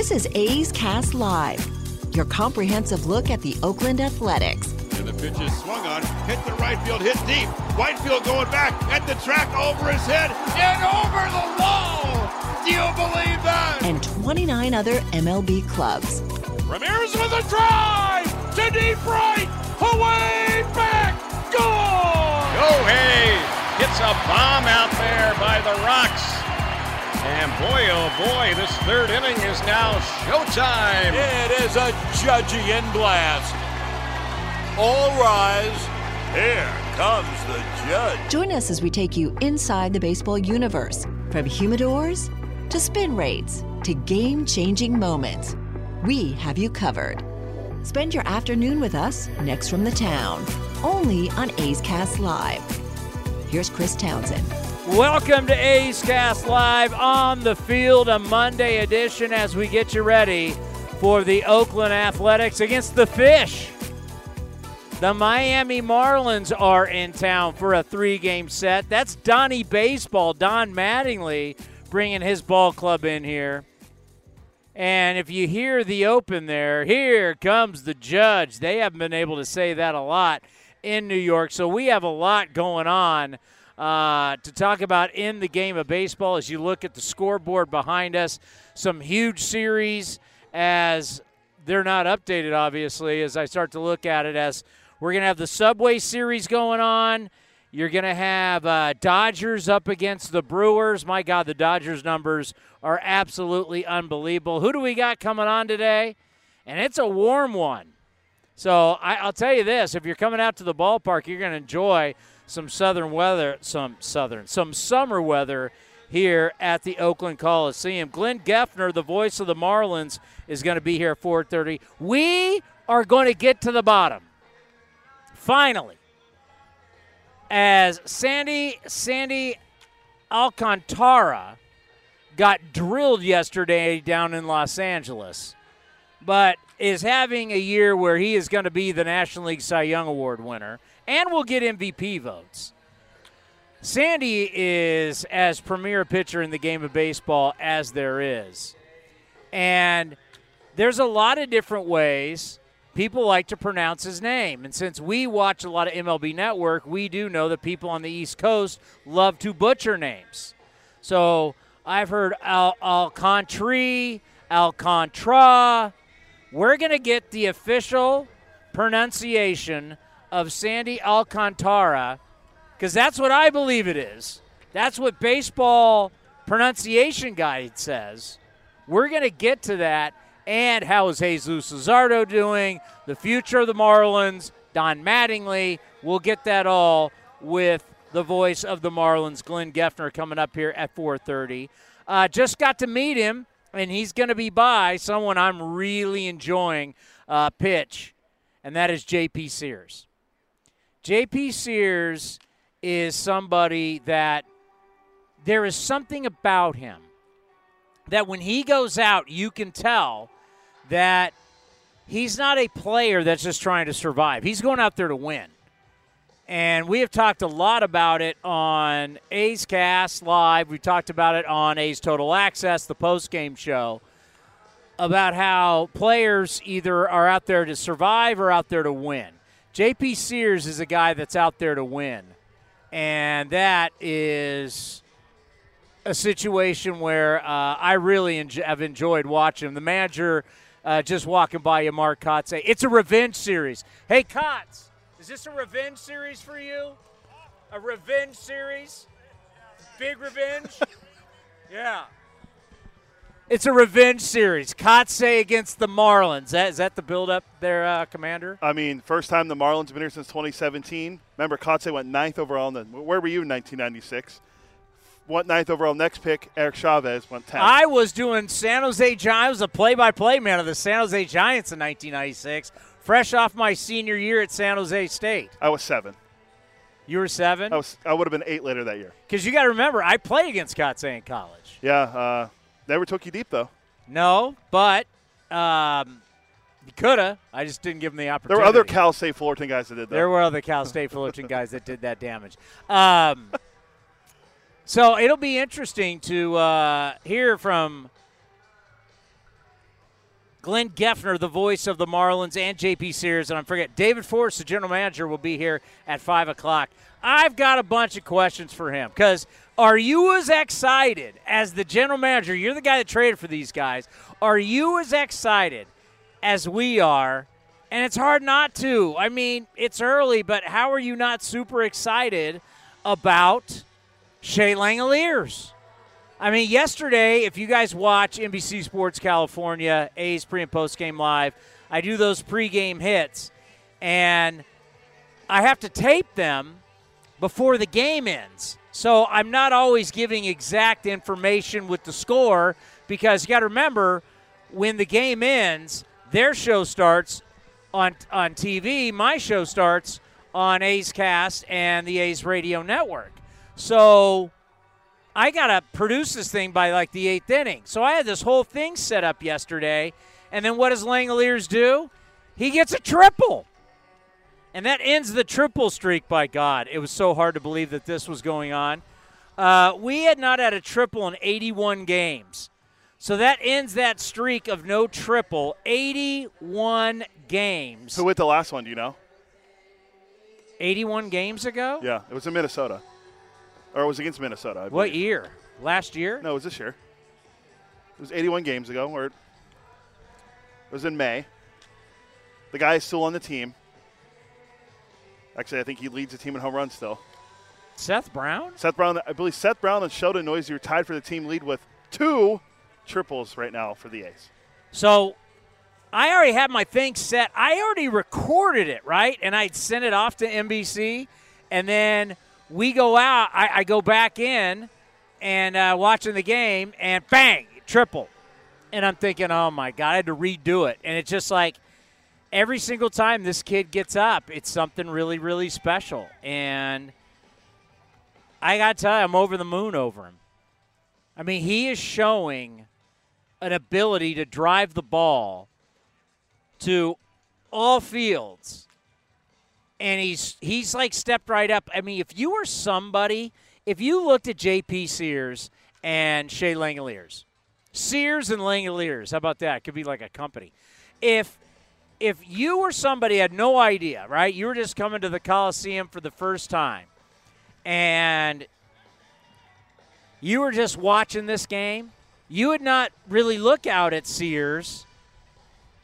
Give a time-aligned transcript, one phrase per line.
[0.00, 1.60] This is A's Cast Live,
[2.16, 4.72] your comprehensive look at the Oakland Athletics.
[4.96, 7.46] And the pitch is swung on, hit the right field, hit deep.
[7.76, 12.16] Whitefield going back at the track over his head and over the wall.
[12.64, 13.80] Do you believe that?
[13.82, 16.22] And 29 other MLB clubs.
[16.64, 18.24] Ramirez with a drive
[18.56, 19.48] to deep right,
[19.84, 21.12] away back,
[21.52, 21.60] goal!
[22.56, 26.39] Go oh, Hayes It's a bomb out there by the Rocks.
[27.30, 29.94] And boy, oh boy, this third inning is now
[30.26, 31.12] showtime.
[31.14, 33.54] It is a Judgian blast.
[34.76, 35.86] All rise.
[36.34, 38.30] Here comes the judge.
[38.30, 42.28] Join us as we take you inside the baseball universe from humidors
[42.68, 45.56] to spin rates to game changing moments.
[46.04, 47.24] We have you covered.
[47.84, 50.44] Spend your afternoon with us next from the town,
[50.82, 52.62] only on A's Cast Live.
[53.48, 54.44] Here's Chris Townsend.
[54.88, 60.02] Welcome to A's Cast Live on the field, a Monday edition as we get you
[60.02, 60.52] ready
[61.00, 63.70] for the Oakland Athletics against the Fish.
[65.00, 68.88] The Miami Marlins are in town for a three game set.
[68.88, 71.58] That's Donnie Baseball, Don Mattingly,
[71.90, 73.64] bringing his ball club in here.
[74.74, 78.60] And if you hear the open there, here comes the judge.
[78.60, 80.42] They haven't been able to say that a lot
[80.82, 81.50] in New York.
[81.50, 83.36] So we have a lot going on
[83.80, 87.70] uh, to talk about in the game of baseball as you look at the scoreboard
[87.70, 88.38] behind us.
[88.74, 90.20] Some huge series
[90.52, 91.22] as
[91.64, 94.64] they're not updated, obviously, as I start to look at it as
[95.00, 97.30] we're going to have the Subway Series going on.
[97.70, 101.06] You're going to have uh, Dodgers up against the Brewers.
[101.06, 102.52] My God, the Dodgers numbers
[102.82, 104.60] are absolutely unbelievable.
[104.60, 106.16] Who do we got coming on today?
[106.66, 107.94] And it's a warm one.
[108.56, 111.52] So I, will tell you this: if you're coming out to the ballpark, you're going
[111.52, 112.14] to enjoy
[112.50, 115.70] some southern weather, some southern, some summer weather
[116.08, 118.08] here at the Oakland Coliseum.
[118.08, 120.18] Glenn Geffner, the voice of the Marlins,
[120.48, 121.80] is going to be here at 4:30.
[122.00, 124.24] We are going to get to the bottom.
[125.32, 125.96] Finally,
[127.48, 129.54] as Sandy Sandy
[130.30, 131.56] Alcantara
[132.36, 135.54] got drilled yesterday down in Los Angeles,
[136.20, 139.82] but is having a year where he is going to be the National League Cy
[139.82, 142.72] Young Award winner and will get MVP votes.
[143.82, 148.74] Sandy is as premier pitcher in the game of baseball as there is.
[149.52, 150.16] And
[150.76, 152.60] there's a lot of different ways
[152.94, 154.64] people like to pronounce his name.
[154.64, 158.02] And since we watch a lot of MLB Network, we do know that people on
[158.02, 160.54] the East Coast love to butcher names.
[161.00, 161.54] So
[161.86, 165.94] I've heard Al- Alcantry, Alcantara.
[166.52, 168.28] We're going to get the official
[168.72, 169.96] pronunciation
[170.30, 172.18] of Sandy Alcantara
[172.80, 174.40] because that's what I believe it is.
[174.72, 176.12] That's what baseball
[176.46, 178.38] pronunciation guide says.
[178.88, 180.14] We're going to get to that.
[180.46, 182.80] And how is Jesus Luzardo doing?
[183.06, 185.78] The future of the Marlins, Don Mattingly.
[186.02, 190.72] We'll get that all with the voice of the Marlins, Glenn Geffner, coming up here
[190.76, 191.68] at 4:30.
[192.08, 196.26] Uh, just got to meet him, and he's going to be by someone I'm really
[196.26, 196.94] enjoying
[197.28, 198.14] uh, pitch,
[198.64, 199.48] and that is J.P.
[199.48, 200.06] Sears.
[201.02, 202.38] JP Sears
[202.82, 204.44] is somebody that
[205.46, 206.98] there is something about him
[208.08, 210.28] that when he goes out, you can tell
[210.90, 211.32] that
[212.06, 214.42] he's not a player that's just trying to survive.
[214.42, 215.46] He's going out there to win.
[216.46, 220.68] And we have talked a lot about it on A's Cast Live.
[220.68, 224.02] We talked about it on A's Total Access, the post game show,
[224.98, 229.28] about how players either are out there to survive or out there to win.
[229.74, 232.24] JP Sears is a guy that's out there to win.
[232.90, 235.02] And that is
[236.04, 239.74] a situation where uh, I really enjoy, have enjoyed watching him.
[239.74, 240.44] The manager
[240.84, 242.62] uh, just walking by you, Mark Kotsay.
[242.64, 243.84] It's a revenge series.
[244.08, 244.88] Hey, Kotz,
[245.20, 246.92] is this a revenge series for you?
[247.70, 249.06] A revenge series?
[249.98, 250.80] Big revenge?
[251.72, 252.04] yeah.
[253.50, 254.72] It's a revenge series.
[254.74, 256.44] Kotsay against the Marlins.
[256.44, 258.60] Is that, is that the build-up there, uh, Commander?
[258.62, 261.18] I mean, first time the Marlins have been here since 2017.
[261.36, 262.68] Remember, Kotsay went ninth overall.
[262.68, 264.40] In the, where were you in 1996?
[265.26, 265.94] went ninth overall.
[265.94, 267.58] Next pick, Eric Chavez went 10th.
[267.60, 269.26] I was doing San Jose Giants.
[269.26, 272.70] I was a play-by-play man of the San Jose Giants in 1996,
[273.00, 275.50] fresh off my senior year at San Jose State.
[275.60, 276.14] I was seven.
[277.06, 277.72] You were seven?
[277.72, 277.96] I was.
[278.06, 279.12] I would have been eight later that year.
[279.26, 281.78] Because you got to remember, I played against Kotsay in college.
[281.82, 282.02] Yeah.
[282.02, 282.48] Uh,
[282.90, 283.70] never took you deep though.
[284.06, 285.06] No, but
[285.50, 286.20] um,
[286.86, 287.38] you could have.
[287.52, 288.56] I just didn't give him the opportunity.
[288.56, 290.14] There were other Cal State Fullerton guys that did that.
[290.14, 292.56] There were other Cal State Fullerton guys that did that damage.
[292.88, 293.50] Um,
[294.84, 298.10] so it'll be interesting to uh, hear from
[300.62, 303.50] Glenn Geffner, the voice of the Marlins, and JP Sears.
[303.50, 306.90] And I forget, David Forst, the general manager, will be here at 5 o'clock.
[307.22, 309.46] I've got a bunch of questions for him because
[309.80, 312.54] are you as excited as the general manager?
[312.54, 314.06] You're the guy that traded for these guys.
[314.42, 315.86] Are you as excited
[316.42, 317.46] as we are?
[317.90, 319.16] And it's hard not to.
[319.16, 322.60] I mean, it's early, but how are you not super excited
[323.06, 323.82] about
[324.42, 325.72] Shea Langeliers?
[326.38, 331.16] I mean, yesterday, if you guys watch NBC Sports California, A's pre and post game
[331.16, 331.54] live,
[331.90, 333.50] I do those pregame hits,
[334.02, 334.62] and
[335.48, 336.80] I have to tape them
[337.40, 338.76] before the game ends.
[338.92, 342.76] So I'm not always giving exact information with the score
[343.06, 344.22] because you got to remember
[344.70, 347.42] when the game ends, their show starts
[347.92, 349.12] on on TV.
[349.12, 350.20] My show starts
[350.54, 353.32] on A's Cast and the A's Radio Network.
[353.76, 354.50] So
[355.34, 357.82] I got to produce this thing by like the eighth inning.
[357.84, 360.12] So I had this whole thing set up yesterday.
[360.52, 362.10] And then what does Langeliers do?
[362.56, 363.66] He gets a triple.
[364.72, 366.88] And that ends the triple streak, by God.
[366.90, 369.02] It was so hard to believe that this was going on.
[369.58, 372.70] Uh, we had not had a triple in 81 games.
[373.18, 375.76] So that ends that streak of no triple.
[375.84, 378.16] 81 games.
[378.16, 378.84] Who hit the last one?
[378.84, 379.16] Do you know?
[380.80, 382.00] 81 games ago?
[382.02, 383.02] Yeah, it was in Minnesota,
[383.94, 384.86] or it was against Minnesota.
[384.88, 385.50] What year?
[385.82, 386.40] Last year?
[386.42, 386.96] No, it was this year.
[388.18, 389.32] It was 81 games ago, or it
[390.90, 391.44] was in May.
[392.72, 393.74] The guy is still on the team.
[395.58, 397.18] Actually, I think he leads the team in home runs still.
[397.96, 398.72] Seth Brown?
[398.76, 401.62] Seth Brown, I believe Seth Brown and Sheldon Neuse are tied for the team lead
[401.62, 401.80] with
[402.10, 402.60] two
[403.06, 404.48] triples right now for the A's.
[404.90, 405.36] So
[406.12, 407.50] I already had my thing set.
[407.54, 409.38] I already recorded it, right?
[409.42, 411.28] And I'd sent it off to NBC.
[411.70, 412.36] And then
[412.68, 413.50] we go out.
[413.52, 414.88] I, I go back in
[415.40, 418.28] and uh, watching the game, and bang, triple.
[418.92, 420.98] And I'm thinking, oh my God, I had to redo it.
[421.02, 421.76] And it's just like
[422.52, 426.28] every single time this kid gets up, it's something really, really special.
[426.42, 427.12] And
[428.60, 430.38] I got to tell you, I'm over the moon over him.
[431.36, 432.86] I mean, he is showing
[433.60, 435.68] an ability to drive the ball
[436.80, 437.16] to
[437.72, 438.86] all fields.
[439.98, 441.88] And he's he's like stepped right up.
[441.94, 443.52] I mean, if you were somebody,
[443.84, 445.70] if you looked at JP Sears
[446.02, 447.44] and Shea Langeliers,
[447.92, 449.84] Sears and Langeliers, how about that?
[449.84, 450.72] Could be like a company.
[451.20, 451.58] If
[452.20, 454.52] if you were somebody had no idea, right?
[454.52, 457.06] You were just coming to the Coliseum for the first time,
[457.84, 458.66] and
[460.40, 462.12] you were just watching this game,
[462.48, 465.06] you would not really look out at Sears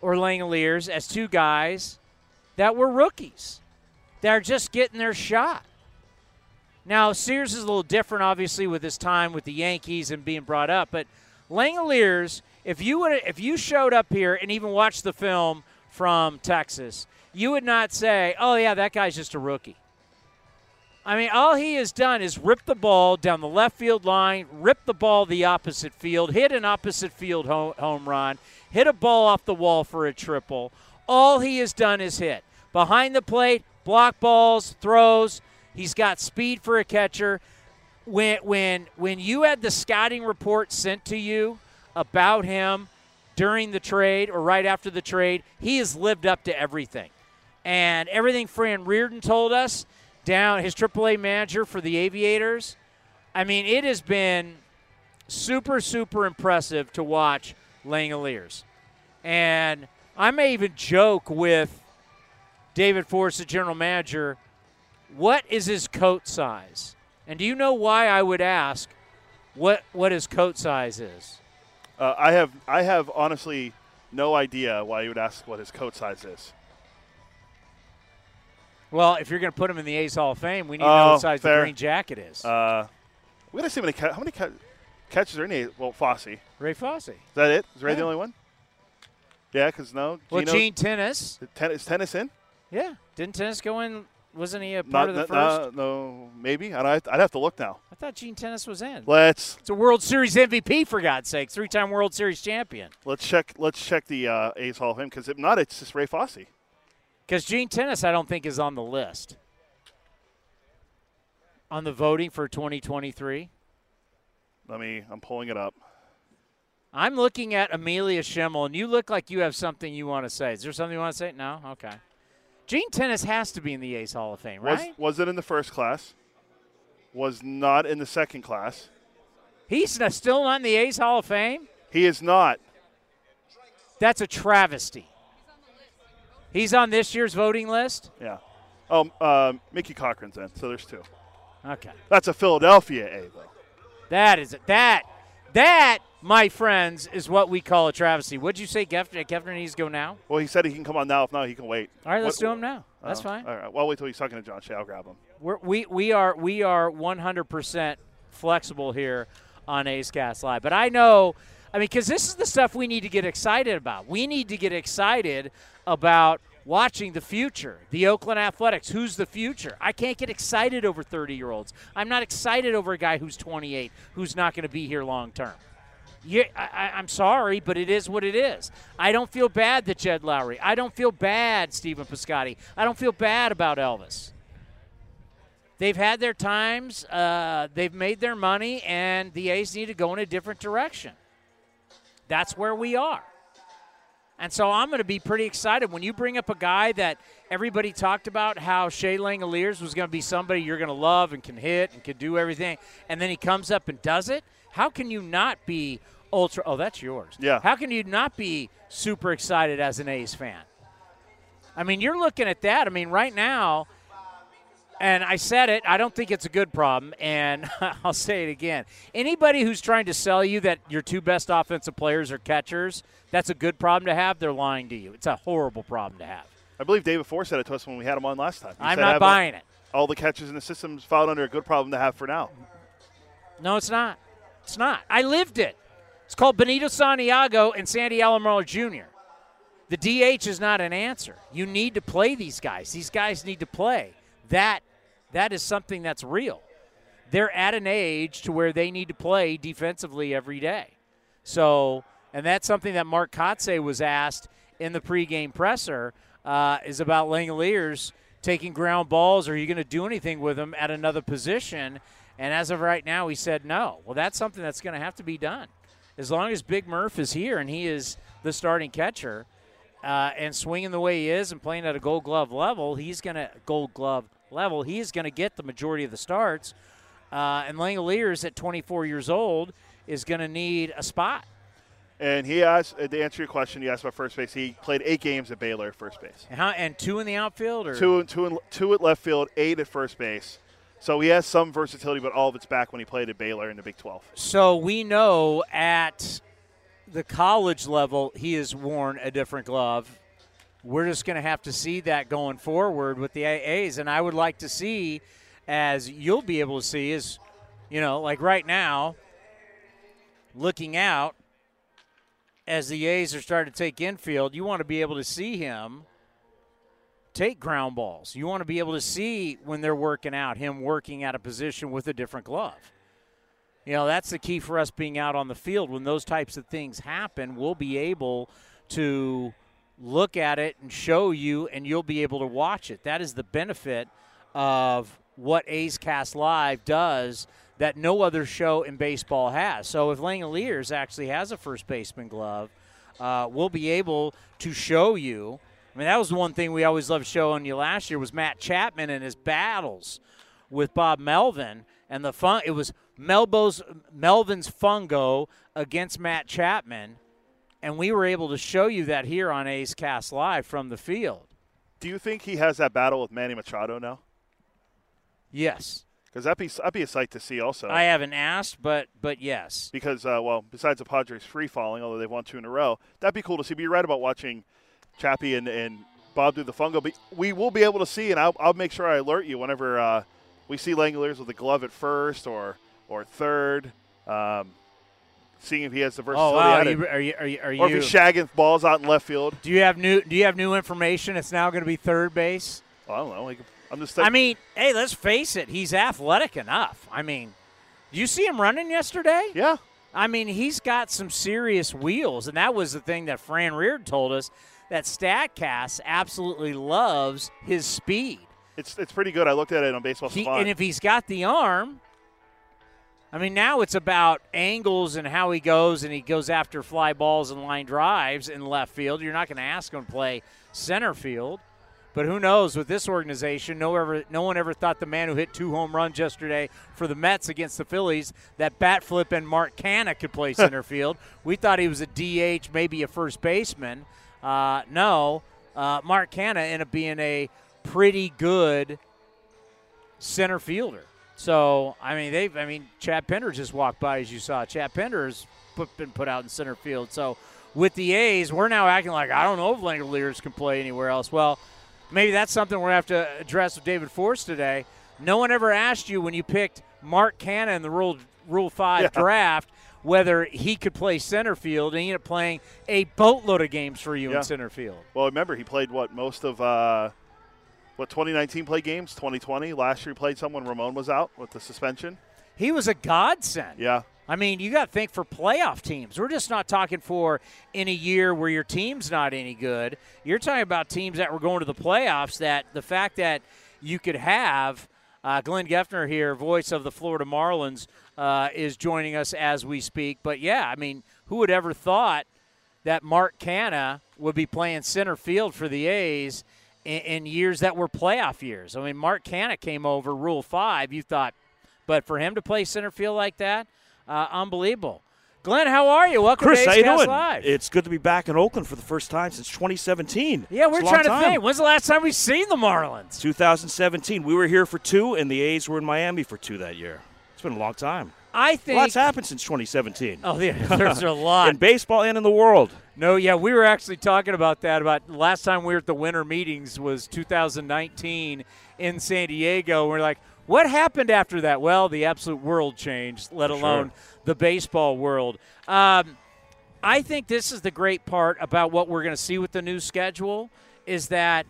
[0.00, 1.98] or Langeliers as two guys
[2.56, 3.60] that were rookies.
[4.22, 5.64] They're just getting their shot.
[6.84, 10.42] Now, Sears is a little different, obviously, with his time with the Yankees and being
[10.42, 10.88] brought up.
[10.90, 11.06] But
[11.50, 15.64] Langeliers, if you would, if you showed up here and even watched the film
[15.96, 19.76] from Texas, you would not say, "Oh yeah, that guy's just a rookie."
[21.06, 24.46] I mean, all he has done is rip the ball down the left field line,
[24.52, 28.38] rip the ball the opposite field, hit an opposite field home, run,
[28.70, 30.70] hit a ball off the wall for a triple.
[31.08, 35.40] All he has done is hit behind the plate, block balls, throws.
[35.74, 37.40] He's got speed for a catcher.
[38.04, 41.58] When when when you had the scouting report sent to you
[41.94, 42.88] about him
[43.36, 47.10] during the trade or right after the trade, he has lived up to everything.
[47.64, 49.86] And everything Fran Riordan told us
[50.24, 52.76] down his AAA manager for the Aviators.
[53.34, 54.56] I mean, it has been
[55.28, 58.64] super, super impressive to watch Langeliers.
[59.22, 61.82] And I may even joke with
[62.74, 64.36] David Forst, the general manager,
[65.16, 66.96] what is his coat size?
[67.26, 68.88] And do you know why I would ask
[69.54, 71.38] what what his coat size is?
[71.98, 73.72] Uh, I have I have honestly
[74.12, 76.52] no idea why you would ask what his coat size is.
[78.90, 80.84] Well, if you're going to put him in the A's Hall of Fame, we need
[80.84, 81.56] to Oh, know what size fair.
[81.58, 82.44] the green jacket is.
[82.44, 82.86] Uh,
[83.52, 84.50] we gotta see how many ca- how many ca-
[85.10, 85.78] catches are in it.
[85.78, 86.28] Well, Fosse.
[86.58, 87.08] Ray Fosse.
[87.08, 87.66] Is that it?
[87.74, 88.32] Is Ray the only one?
[89.52, 90.18] Yeah, because no.
[90.30, 91.38] Well, Gino- Gene Tenace.
[91.54, 92.30] Ten- is Tenace in?
[92.70, 92.94] Yeah.
[93.14, 94.04] Didn't Tenace go in
[94.36, 95.68] Wasn't he a part Not, of the n- first?
[95.68, 96.74] uh, no, maybe.
[96.74, 97.78] I'd, I'd have to look now.
[97.90, 99.02] I thought Gene Tenace was in.
[99.06, 102.90] Let's It's a World Series MVP for God's sake, three-time World Series champion.
[103.06, 105.94] let's check let's check the uh, A's Hall of Fame because if not, it's just
[105.94, 106.38] Ray Fosse.
[107.26, 109.36] Because Gene Tenace, I don't think is on the list.
[111.70, 113.48] On the voting for 2023,
[114.68, 115.02] Let me.
[115.10, 115.74] I'm pulling it up.
[116.92, 120.30] I'm looking at Amelia Schimmel, and you look like you have something you want to
[120.30, 120.52] say.
[120.52, 121.32] Is there something you want to say?
[121.36, 121.60] No.
[121.72, 121.90] Okay.
[122.66, 124.98] Gene Tenace has to be in the A's Hall of Fame, Was right?
[124.98, 126.14] was it in the first class?
[127.14, 128.88] Was not in the second class.
[129.68, 131.68] He's n- still not in the A's Hall of Fame.
[131.90, 132.58] He is not.
[134.00, 135.08] That's a travesty.
[136.52, 138.10] He's on this year's voting list.
[138.20, 138.38] Yeah.
[138.90, 140.48] Oh, um, Mickey Cochrane's in.
[140.56, 141.02] So there's two.
[141.64, 141.90] Okay.
[142.08, 143.50] That's a Philadelphia A though.
[144.10, 144.60] That is it.
[144.66, 145.02] that
[145.52, 148.38] that, my friends, is what we call a travesty.
[148.38, 149.26] What'd you say, Geffner?
[149.26, 150.16] Geffner needs to go now.
[150.28, 151.24] Well, he said he can come on now.
[151.24, 151.90] If not, he can wait.
[152.04, 152.84] All right, let's What- do him now.
[153.02, 153.46] That's Oh, fine.
[153.46, 153.72] All right.
[153.72, 154.74] Well, I'll wait till he's talking to John Shea.
[154.74, 155.14] I'll grab him.
[155.40, 157.96] We're, we we are we are 100%
[158.30, 159.28] flexible here
[159.68, 160.62] on A's Cast Live.
[160.62, 161.34] But I know,
[161.72, 164.08] I mean, because this is the stuff we need to get excited about.
[164.08, 165.52] We need to get excited
[165.86, 168.88] about watching the future, the Oakland Athletics.
[168.88, 169.76] Who's the future?
[169.80, 171.72] I can't get excited over 30 year olds.
[171.94, 175.30] I'm not excited over a guy who's 28 who's not going to be here long
[175.30, 175.54] term.
[176.24, 178.72] Yeah, I, I'm sorry, but it is what it is.
[178.98, 180.58] I don't feel bad that Jed Lowrie.
[180.60, 182.56] I don't feel bad, Stephen Piscotty.
[182.76, 184.32] I don't feel bad about Elvis.
[185.78, 187.04] They've had their times.
[187.04, 191.12] Uh, they've made their money, and the A's need to go in a different direction.
[192.26, 193.22] That's where we are.
[194.38, 197.18] And so I'm going to be pretty excited when you bring up a guy that
[197.50, 201.32] everybody talked about how Shea Langeliers was going to be somebody you're going to love
[201.32, 202.76] and can hit and can do everything,
[203.08, 204.44] and then he comes up and does it.
[204.72, 206.00] How can you not be
[206.32, 206.62] ultra?
[206.66, 207.34] Oh, that's yours.
[207.40, 207.60] Yeah.
[207.62, 210.60] How can you not be super excited as an A's fan?
[211.74, 212.86] I mean, you're looking at that.
[212.86, 213.86] I mean, right now,
[215.00, 217.68] and I said it, I don't think it's a good problem, and
[218.04, 218.84] I'll say it again.
[219.14, 223.50] Anybody who's trying to sell you that your two best offensive players are catchers, that's
[223.50, 225.12] a good problem to have, they're lying to you.
[225.12, 226.46] It's a horrible problem to have.
[226.78, 228.74] I believe David Forst said it to us when we had him on last time.
[228.78, 229.62] He I'm not buying it.
[229.94, 232.50] All the catches in the system's filed under a good problem to have for now.
[233.62, 234.18] No, it's not.
[234.62, 235.00] It's not.
[235.08, 235.76] I lived it.
[236.26, 239.06] It's called Benito Santiago and Sandy Alomar Jr.
[239.88, 241.36] The DH is not an answer.
[241.52, 242.92] You need to play these guys.
[242.92, 244.12] These guys need to play.
[244.48, 244.80] That
[245.32, 246.62] that is something that's real.
[247.30, 250.96] They're at an age to where they need to play defensively every day.
[251.42, 254.48] So, and that's something that Mark Kotsay was asked
[254.78, 258.12] in the pregame presser uh, is about Langeliers
[258.42, 259.48] taking ground balls.
[259.48, 261.98] Are you going to do anything with them at another position?
[262.38, 264.00] And as of right now, he said no.
[264.04, 265.68] Well, that's something that's going to have to be done.
[266.18, 269.46] As long as Big Murph is here and he is the starting catcher
[270.04, 273.20] uh, and swinging the way he is and playing at a Gold Glove level, he's
[273.20, 274.82] going to Gold Glove level.
[274.82, 276.74] He's going to get the majority of the starts.
[277.32, 279.72] Uh, and Langeliers at 24 years old
[280.06, 281.44] is going to need a spot.
[282.18, 284.54] And he asked, uh, to answer your question, he asked about first base.
[284.54, 286.46] He played eight games at Baylor at first base.
[286.48, 289.48] And, how, and two in the outfield, or Two, two, in, two at left field,
[289.56, 290.58] eight at first base.
[290.98, 293.68] So he has some versatility, but all of it's back when he played at Baylor
[293.70, 294.22] in the Big 12.
[294.34, 296.40] So we know at
[297.06, 300.18] the college level he has worn a different glove.
[300.86, 304.20] We're just going to have to see that going forward with the AAs, and I
[304.20, 305.20] would like to see,
[305.66, 307.40] as you'll be able to see, is
[307.90, 309.16] you know, like right now,
[310.54, 311.34] looking out
[312.68, 315.56] as the A's are starting to take infield, you want to be able to see
[315.56, 316.04] him
[317.34, 318.36] take ground balls.
[318.36, 321.40] You want to be able to see when they're working out him working at a
[321.40, 322.92] position with a different glove.
[323.84, 325.90] You know, that's the key for us being out on the field.
[325.90, 328.50] When those types of things happen, we'll be able
[328.90, 329.52] to
[329.98, 333.04] look at it and show you, and you'll be able to watch it.
[333.04, 334.08] That is the benefit
[334.54, 337.46] of what A's Cast Live does
[337.78, 339.86] that no other show in baseball has.
[339.86, 342.70] So if Langeliers actually has a first baseman glove,
[343.20, 345.58] uh, we'll be able to show you.
[345.94, 348.58] I mean, that was one thing we always loved showing you last year was Matt
[348.58, 350.20] Chapman and his battles
[350.70, 352.62] with Bob Melvin and the fun.
[352.64, 357.16] It was Melbo's Melvin's fungo against Matt Chapman,
[357.86, 360.96] and we were able to show you that here on A's Cast Live from the
[360.96, 361.46] field.
[362.00, 364.18] Do you think he has that battle with Manny Machado now?
[365.52, 367.88] Yes, Because that'd be, that'd be a sight to see also.
[367.88, 372.18] I haven't asked, but but yes, because, uh, well, besides the Padres free falling, although
[372.18, 373.74] they've won two in a row, that'd be cool to see.
[373.74, 374.64] But you're right about watching
[375.18, 376.00] Chappie and, and
[376.34, 377.00] Bob do the fungo.
[377.00, 379.58] But we will be able to see, and I'll, I'll make sure I alert you
[379.58, 380.24] whenever uh,
[380.66, 382.78] we see Langeliers with a glove at first or
[383.08, 383.92] or third,
[384.26, 384.72] um,
[385.60, 386.58] seeing if he has the versatility.
[386.58, 387.02] Oh versatility.
[387.02, 387.06] wow!
[387.06, 389.26] at Are you, are you, are you, or if he's shagging balls out in left
[389.26, 389.54] field.
[389.62, 391.36] do you have new Do you have new information?
[391.36, 392.82] It's now going to be third base.
[393.08, 393.54] Well, I don't know.
[393.54, 394.18] Could, I'm just.
[394.18, 395.68] I mean, hey, let's face it.
[395.68, 397.06] He's athletic enough.
[397.10, 397.54] I mean,
[398.12, 399.50] do you see him running yesterday?
[399.54, 399.76] yeah.
[400.14, 404.06] I mean, he's got some serious wheels, and that was the thing that Fran Reard
[404.06, 404.50] told us
[404.88, 408.38] that Statcast absolutely loves his speed.
[408.78, 409.46] It's it's pretty good.
[409.46, 410.60] I looked at it on Baseball He, Savant.
[410.60, 412.00] and if he's got the arm,
[413.36, 417.12] I mean, now it's about angles and how he goes, and he goes after fly
[417.12, 419.20] balls and line drives in left field.
[419.20, 421.60] You're not going to ask him to play center field.
[422.14, 423.78] But who knows with this organization?
[423.78, 427.06] No, ever, no one ever thought the man who hit two home runs yesterday for
[427.06, 431.18] the Mets against the Phillies, that bat flip and Mark Canha could play center field.
[431.44, 434.06] We thought he was a DH, maybe a first baseman.
[434.42, 435.42] Uh, no,
[435.76, 437.50] uh, Mark Canha ended up being a
[437.82, 438.98] pretty good
[440.18, 441.04] center fielder.
[441.36, 444.64] So I mean, they I mean, Chad Pinder just walked by as you saw.
[444.64, 447.12] Chad Pinder's put, been put out in center field.
[447.12, 447.36] So
[447.74, 451.08] with the A's, we're now acting like I don't know if Langeliers can play anywhere
[451.10, 451.30] else.
[451.30, 451.58] Well,
[452.10, 454.86] maybe that's something we're gonna have to address with David Forst today.
[455.18, 459.02] No one ever asked you when you picked Mark Canha in the Rule Rule Five
[459.14, 459.20] Yeah.
[459.20, 459.68] draft
[460.02, 464.00] whether he could play center field, and he ended up playing a boatload of games
[464.00, 464.36] for you Yeah.
[464.36, 464.98] in center field.
[465.14, 467.10] well, remember he played what most of uh,
[467.96, 469.72] what 2019 play games, 2020.
[469.72, 472.18] Last year he played some when Ramon was out with the suspension.
[472.56, 473.78] He was a godsend.
[473.78, 474.02] Yeah.
[474.28, 476.18] I mean, you got to think for playoff teams.
[476.18, 477.40] We're just not talking for
[477.72, 479.96] in a year where your team's not any good.
[480.24, 482.38] You're talking about teams that were going to the playoffs.
[482.38, 483.42] That the fact that
[483.80, 484.88] you could have
[485.22, 487.86] uh, Glenn Geffner here, voice of the Florida Marlins,
[488.18, 490.18] uh, is joining us as we speak.
[490.22, 492.26] But yeah, I mean, who would ever thought
[492.82, 496.42] that Mark Canha would be playing center field for the A's
[496.86, 498.76] in, in years that were playoff years?
[498.76, 500.92] I mean, Mark Canha came over Rule Five.
[500.92, 501.34] You thought,
[501.86, 503.66] but for him to play center field like that,
[504.08, 505.02] uh, unbelievable.
[505.42, 506.20] Glenn, how are you?
[506.22, 507.06] Welcome Chris, to how you doing?
[507.06, 507.44] Live.
[507.44, 510.48] It's good to be back in Oakland for the first time since 2017.
[510.50, 511.22] yeah, we're It's a long trying to time.
[511.22, 511.42] think.
[511.44, 513.20] When's the last time we've seen the Marlins?
[513.20, 514.24] 2017.
[514.24, 517.00] We were here for two, and the A's were in Miami for two that year.
[517.34, 518.12] It's been a long time.
[518.38, 518.76] I think.
[518.76, 520.20] Lots happened since 2017.
[520.22, 521.48] Oh, yeah, there's a lot.
[521.48, 522.70] in baseball and in the world.
[522.94, 524.82] No, yeah, we were actually talking about that.
[524.82, 528.44] About last time we were at the winter meetings was 2019
[528.78, 529.88] in San Diego.
[529.88, 531.62] We're like, what happened after that?
[531.62, 533.90] Well, the absolute world changed, let alone
[534.26, 535.38] the baseball world.
[535.66, 536.18] Um,
[536.82, 539.62] I think this is the great part about what we're going to see with the
[539.62, 540.50] new schedule
[540.84, 541.46] is that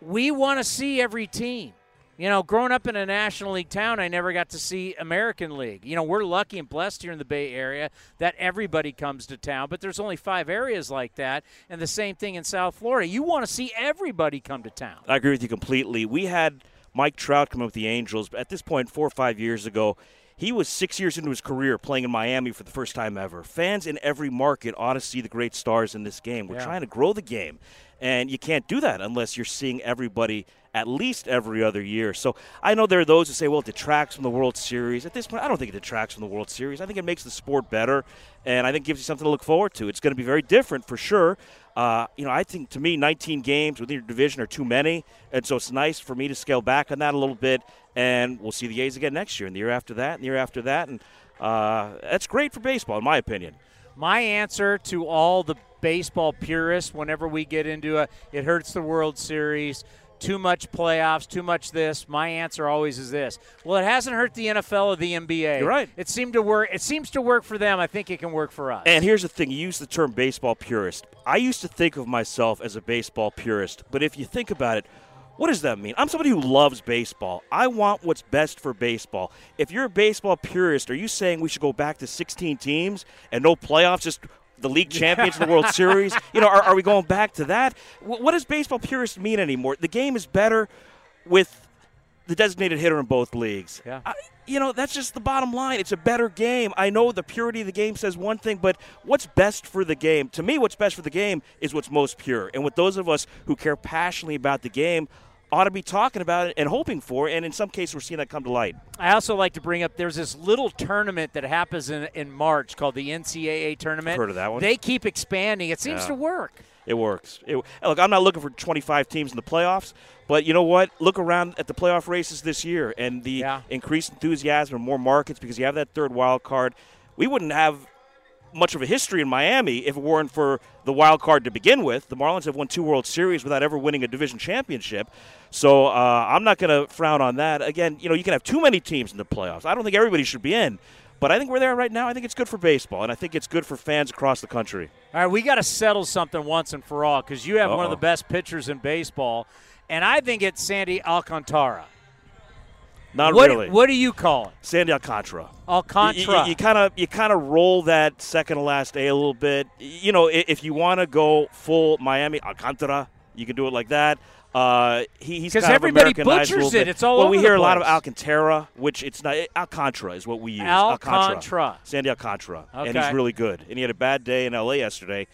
[0.00, 1.74] we want to see every team.
[2.22, 5.56] You know, growing up in a National League town, I never got to see American
[5.56, 5.84] League.
[5.84, 9.36] You know, we're lucky and blessed here in the Bay Area that everybody comes to
[9.36, 11.42] town, but there's only five areas like that.
[11.68, 13.08] And the same thing in South Florida.
[13.08, 14.98] You want to see everybody come to town.
[15.08, 16.06] I agree with you completely.
[16.06, 16.62] We had
[16.94, 19.66] Mike Trout come up with the Angels, but at this point, four or five years
[19.66, 19.96] ago,
[20.42, 23.44] he was six years into his career playing in Miami for the first time ever.
[23.44, 26.48] Fans in every market ought to see the great stars in this game.
[26.48, 26.64] We're Yeah.
[26.64, 27.60] trying to grow the game,
[28.00, 32.12] and you can't do that unless you're seeing everybody at least every other year.
[32.12, 35.06] So I know there are those who say, well, it detracts from the World Series.
[35.06, 36.80] At this point, I don't think it detracts from the World Series.
[36.80, 38.04] I think it makes the sport better,
[38.44, 39.88] and I think it gives you something to look forward to.
[39.88, 41.38] It's going to be very different for sure.
[41.76, 45.04] Uh, you know, I think to me, 19 games within your division are too many,
[45.32, 47.62] and so it's nice for me to scale back on that a little bit.
[47.96, 50.26] And we'll see the A's again next year, and the year after that, and the
[50.26, 51.00] year after that, and
[51.40, 53.54] uh, that's great for baseball, in my opinion.
[53.96, 58.80] My answer to all the baseball purists, whenever we get into a, it hurts the
[58.80, 59.84] World Series,
[60.22, 62.08] too much playoffs, too much this.
[62.08, 65.60] My answer always is this: Well, it hasn't hurt the NFL or the NBA.
[65.60, 65.88] You're right.
[65.96, 66.68] It seemed to work.
[66.72, 67.80] It seems to work for them.
[67.80, 68.82] I think it can work for us.
[68.86, 71.06] And here's the thing you use the term baseball purist.
[71.26, 74.78] I used to think of myself as a baseball purist, but if you think about
[74.78, 74.86] it,
[75.36, 75.94] what does that mean?
[75.96, 77.42] I'm somebody who loves baseball.
[77.50, 79.32] I want what's best for baseball.
[79.58, 83.04] If you're a baseball purist, are you saying we should go back to 16 teams
[83.32, 84.20] and no playoffs, just
[84.62, 86.14] the league champions in the World Series?
[86.32, 87.76] You know, are, are we going back to that?
[88.00, 89.76] Wh- What does baseball purist mean anymore?
[89.78, 90.68] The game is better
[91.26, 91.66] with
[92.28, 93.82] the designated hitter in both leagues.
[93.84, 94.00] Yeah.
[94.06, 94.14] I,
[94.46, 95.80] you know, that's just the bottom line.
[95.80, 96.72] It's a better game.
[96.76, 99.94] I know the purity of the game says one thing, but what's best for the
[99.94, 100.28] game?
[100.30, 102.50] To me, what's best for the game is what's most pure.
[102.54, 105.08] And with those of us who care passionately about the game
[105.52, 108.18] ought to be talking about it and hoping for, and in some cases, we're seeing
[108.18, 108.74] that come to light.
[108.98, 112.74] I also like to bring up there's this little tournament that happens in, in March
[112.76, 114.16] called the NCAA tournament.
[114.16, 114.62] Heard of that one.
[114.62, 115.68] They keep expanding.
[115.68, 116.08] It seems Yeah.
[116.08, 116.62] to work.
[116.86, 117.38] It works.
[117.46, 119.92] It, look, I'm not looking for 25 teams in the playoffs,
[120.26, 120.90] but you know what?
[120.98, 123.60] Look around at the playoff races this year and the Yeah.
[123.70, 126.74] increased enthusiasm and more markets because you have that third wild card.
[127.16, 127.86] We wouldn't have
[128.54, 131.84] much of a history in Miami if it weren't for the wild card to begin
[131.84, 132.08] with.
[132.08, 135.08] The Marlins have won two World Series without ever winning a division championship.
[135.52, 137.60] So uh, I'm not going to frown on that.
[137.62, 139.66] Again, you know, you can have too many teams in the playoffs.
[139.66, 140.78] I don't think everybody should be in.
[141.20, 142.08] But I think we're there right now.
[142.08, 144.48] I think it's good for baseball, and I think it's good for fans across the
[144.48, 144.90] country.
[145.14, 147.84] All right, we got to settle something once and for all because you have one
[147.84, 149.46] of the best pitchers in baseball,
[149.88, 151.84] and I think it's Sandy Alcantara.
[153.14, 153.70] Not what, really.
[153.70, 154.54] What do you call it?
[154.62, 155.48] Sandy Alcantara.
[155.68, 156.48] Alcantara.
[156.48, 159.68] You kind of you kind of roll that second to last A a little bit.
[159.78, 163.90] You know, if you want to go full Miami Alcantara, you can do it like
[163.90, 164.18] that.
[164.54, 166.86] Uh, he, he's 'Cause kind of everybody butchers it.
[166.86, 167.82] It's all well, over we hear a lot of.
[167.84, 169.34] Alcantara, which it's not.
[169.56, 170.62] Alcantara is what we use.
[170.62, 171.78] Alcantara.
[171.84, 173.64] Sandy Alcantara, and he's really good.
[173.68, 174.76] And he had a bad day in L.A.
[174.76, 175.26] yesterday,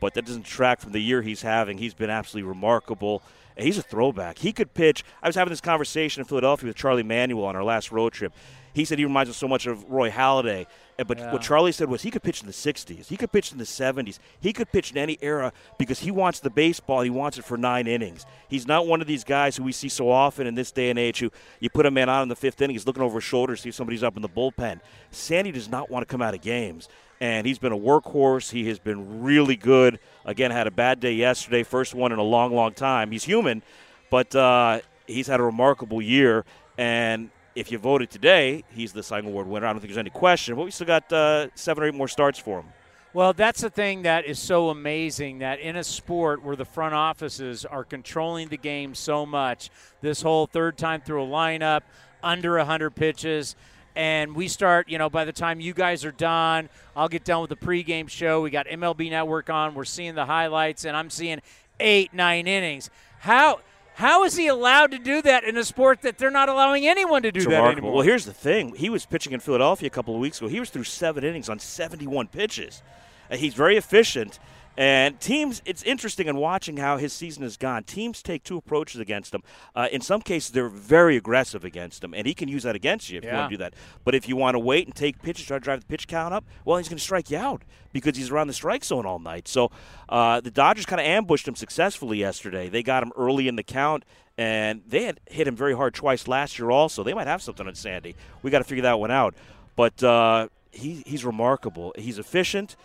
[0.00, 1.78] but that doesn't track from the year he's having.
[1.78, 3.22] He's been absolutely remarkable.
[3.56, 4.38] And he's a throwback.
[4.40, 5.02] He could pitch.
[5.22, 8.34] I was having this conversation in Philadelphia with Charlie Manuel on our last road trip.
[8.76, 10.66] He said he reminds us so much of Roy Halladay.
[11.06, 11.32] But Yeah.
[11.32, 13.08] what Charlie said was he could pitch in the 60s.
[13.08, 14.18] He could pitch in the 70s.
[14.38, 17.00] He could pitch in any era because he wants the baseball.
[17.00, 18.26] He wants it for nine innings.
[18.50, 20.98] He's not one of these guys who we see so often in this day and
[20.98, 23.24] age who you put a man on in the fifth inning, he's looking over his
[23.24, 24.80] shoulder to see if somebody's up in the bullpen.
[25.10, 26.86] Sandy does not want to come out of games.
[27.18, 28.50] And he's been a workhorse.
[28.50, 29.98] He has been really good.
[30.26, 33.10] Again, had a bad day yesterday, first one in a long, long time.
[33.10, 33.62] He's human,
[34.10, 36.44] but uh, he's had a remarkable year.
[36.76, 39.66] And if you voted today, he's the Cy Young Award winner.
[39.66, 40.54] I don't think there's any question.
[40.54, 42.66] But we still got uh, seven or eight more starts for him.
[43.14, 46.94] Well, that's the thing that is so amazing that in a sport where the front
[46.94, 49.70] offices are controlling the game so much,
[50.02, 51.80] this whole third time through a lineup,
[52.22, 53.56] under 100 pitches,
[53.94, 57.40] and we start, you know, by the time you guys are done, I'll get done
[57.40, 58.42] with the pregame show.
[58.42, 59.74] We got MLB Network on.
[59.74, 61.40] We're seeing the highlights, and I'm seeing
[61.80, 62.90] eight, nine innings.
[63.20, 63.60] How.
[63.96, 67.22] How is he allowed to do that in a sport that they're not allowing anyone
[67.22, 67.78] to do It's that remarkable.
[67.78, 67.92] anymore?
[67.94, 68.74] Well, here's the thing.
[68.74, 70.48] He was pitching in Philadelphia a couple of weeks ago.
[70.48, 72.82] He was through seven innings on 71 pitches.
[73.30, 74.38] Uh, he's very efficient.
[74.76, 77.84] And teams, it's interesting in watching how his season has gone.
[77.84, 79.42] Teams take two approaches against him.
[79.74, 83.08] Uh, in some cases, they're very aggressive against him, and he can use that against
[83.10, 83.74] you if you want to do that.
[84.04, 86.34] But if you want to wait and take pitches, try to drive the pitch count
[86.34, 87.62] up, well, he's going to strike you out
[87.92, 89.48] because he's around the strike zone all night.
[89.48, 89.70] So
[90.08, 92.68] uh, the Dodgers kind of ambushed him successfully yesterday.
[92.68, 94.04] They got him early in the count,
[94.36, 97.02] and they had hit him very hard twice last year also.
[97.02, 98.14] They might have something on Sandy.
[98.42, 99.34] We got to figure that one out.
[99.76, 101.94] But uh, he, he's remarkable.
[101.96, 102.76] He's efficient,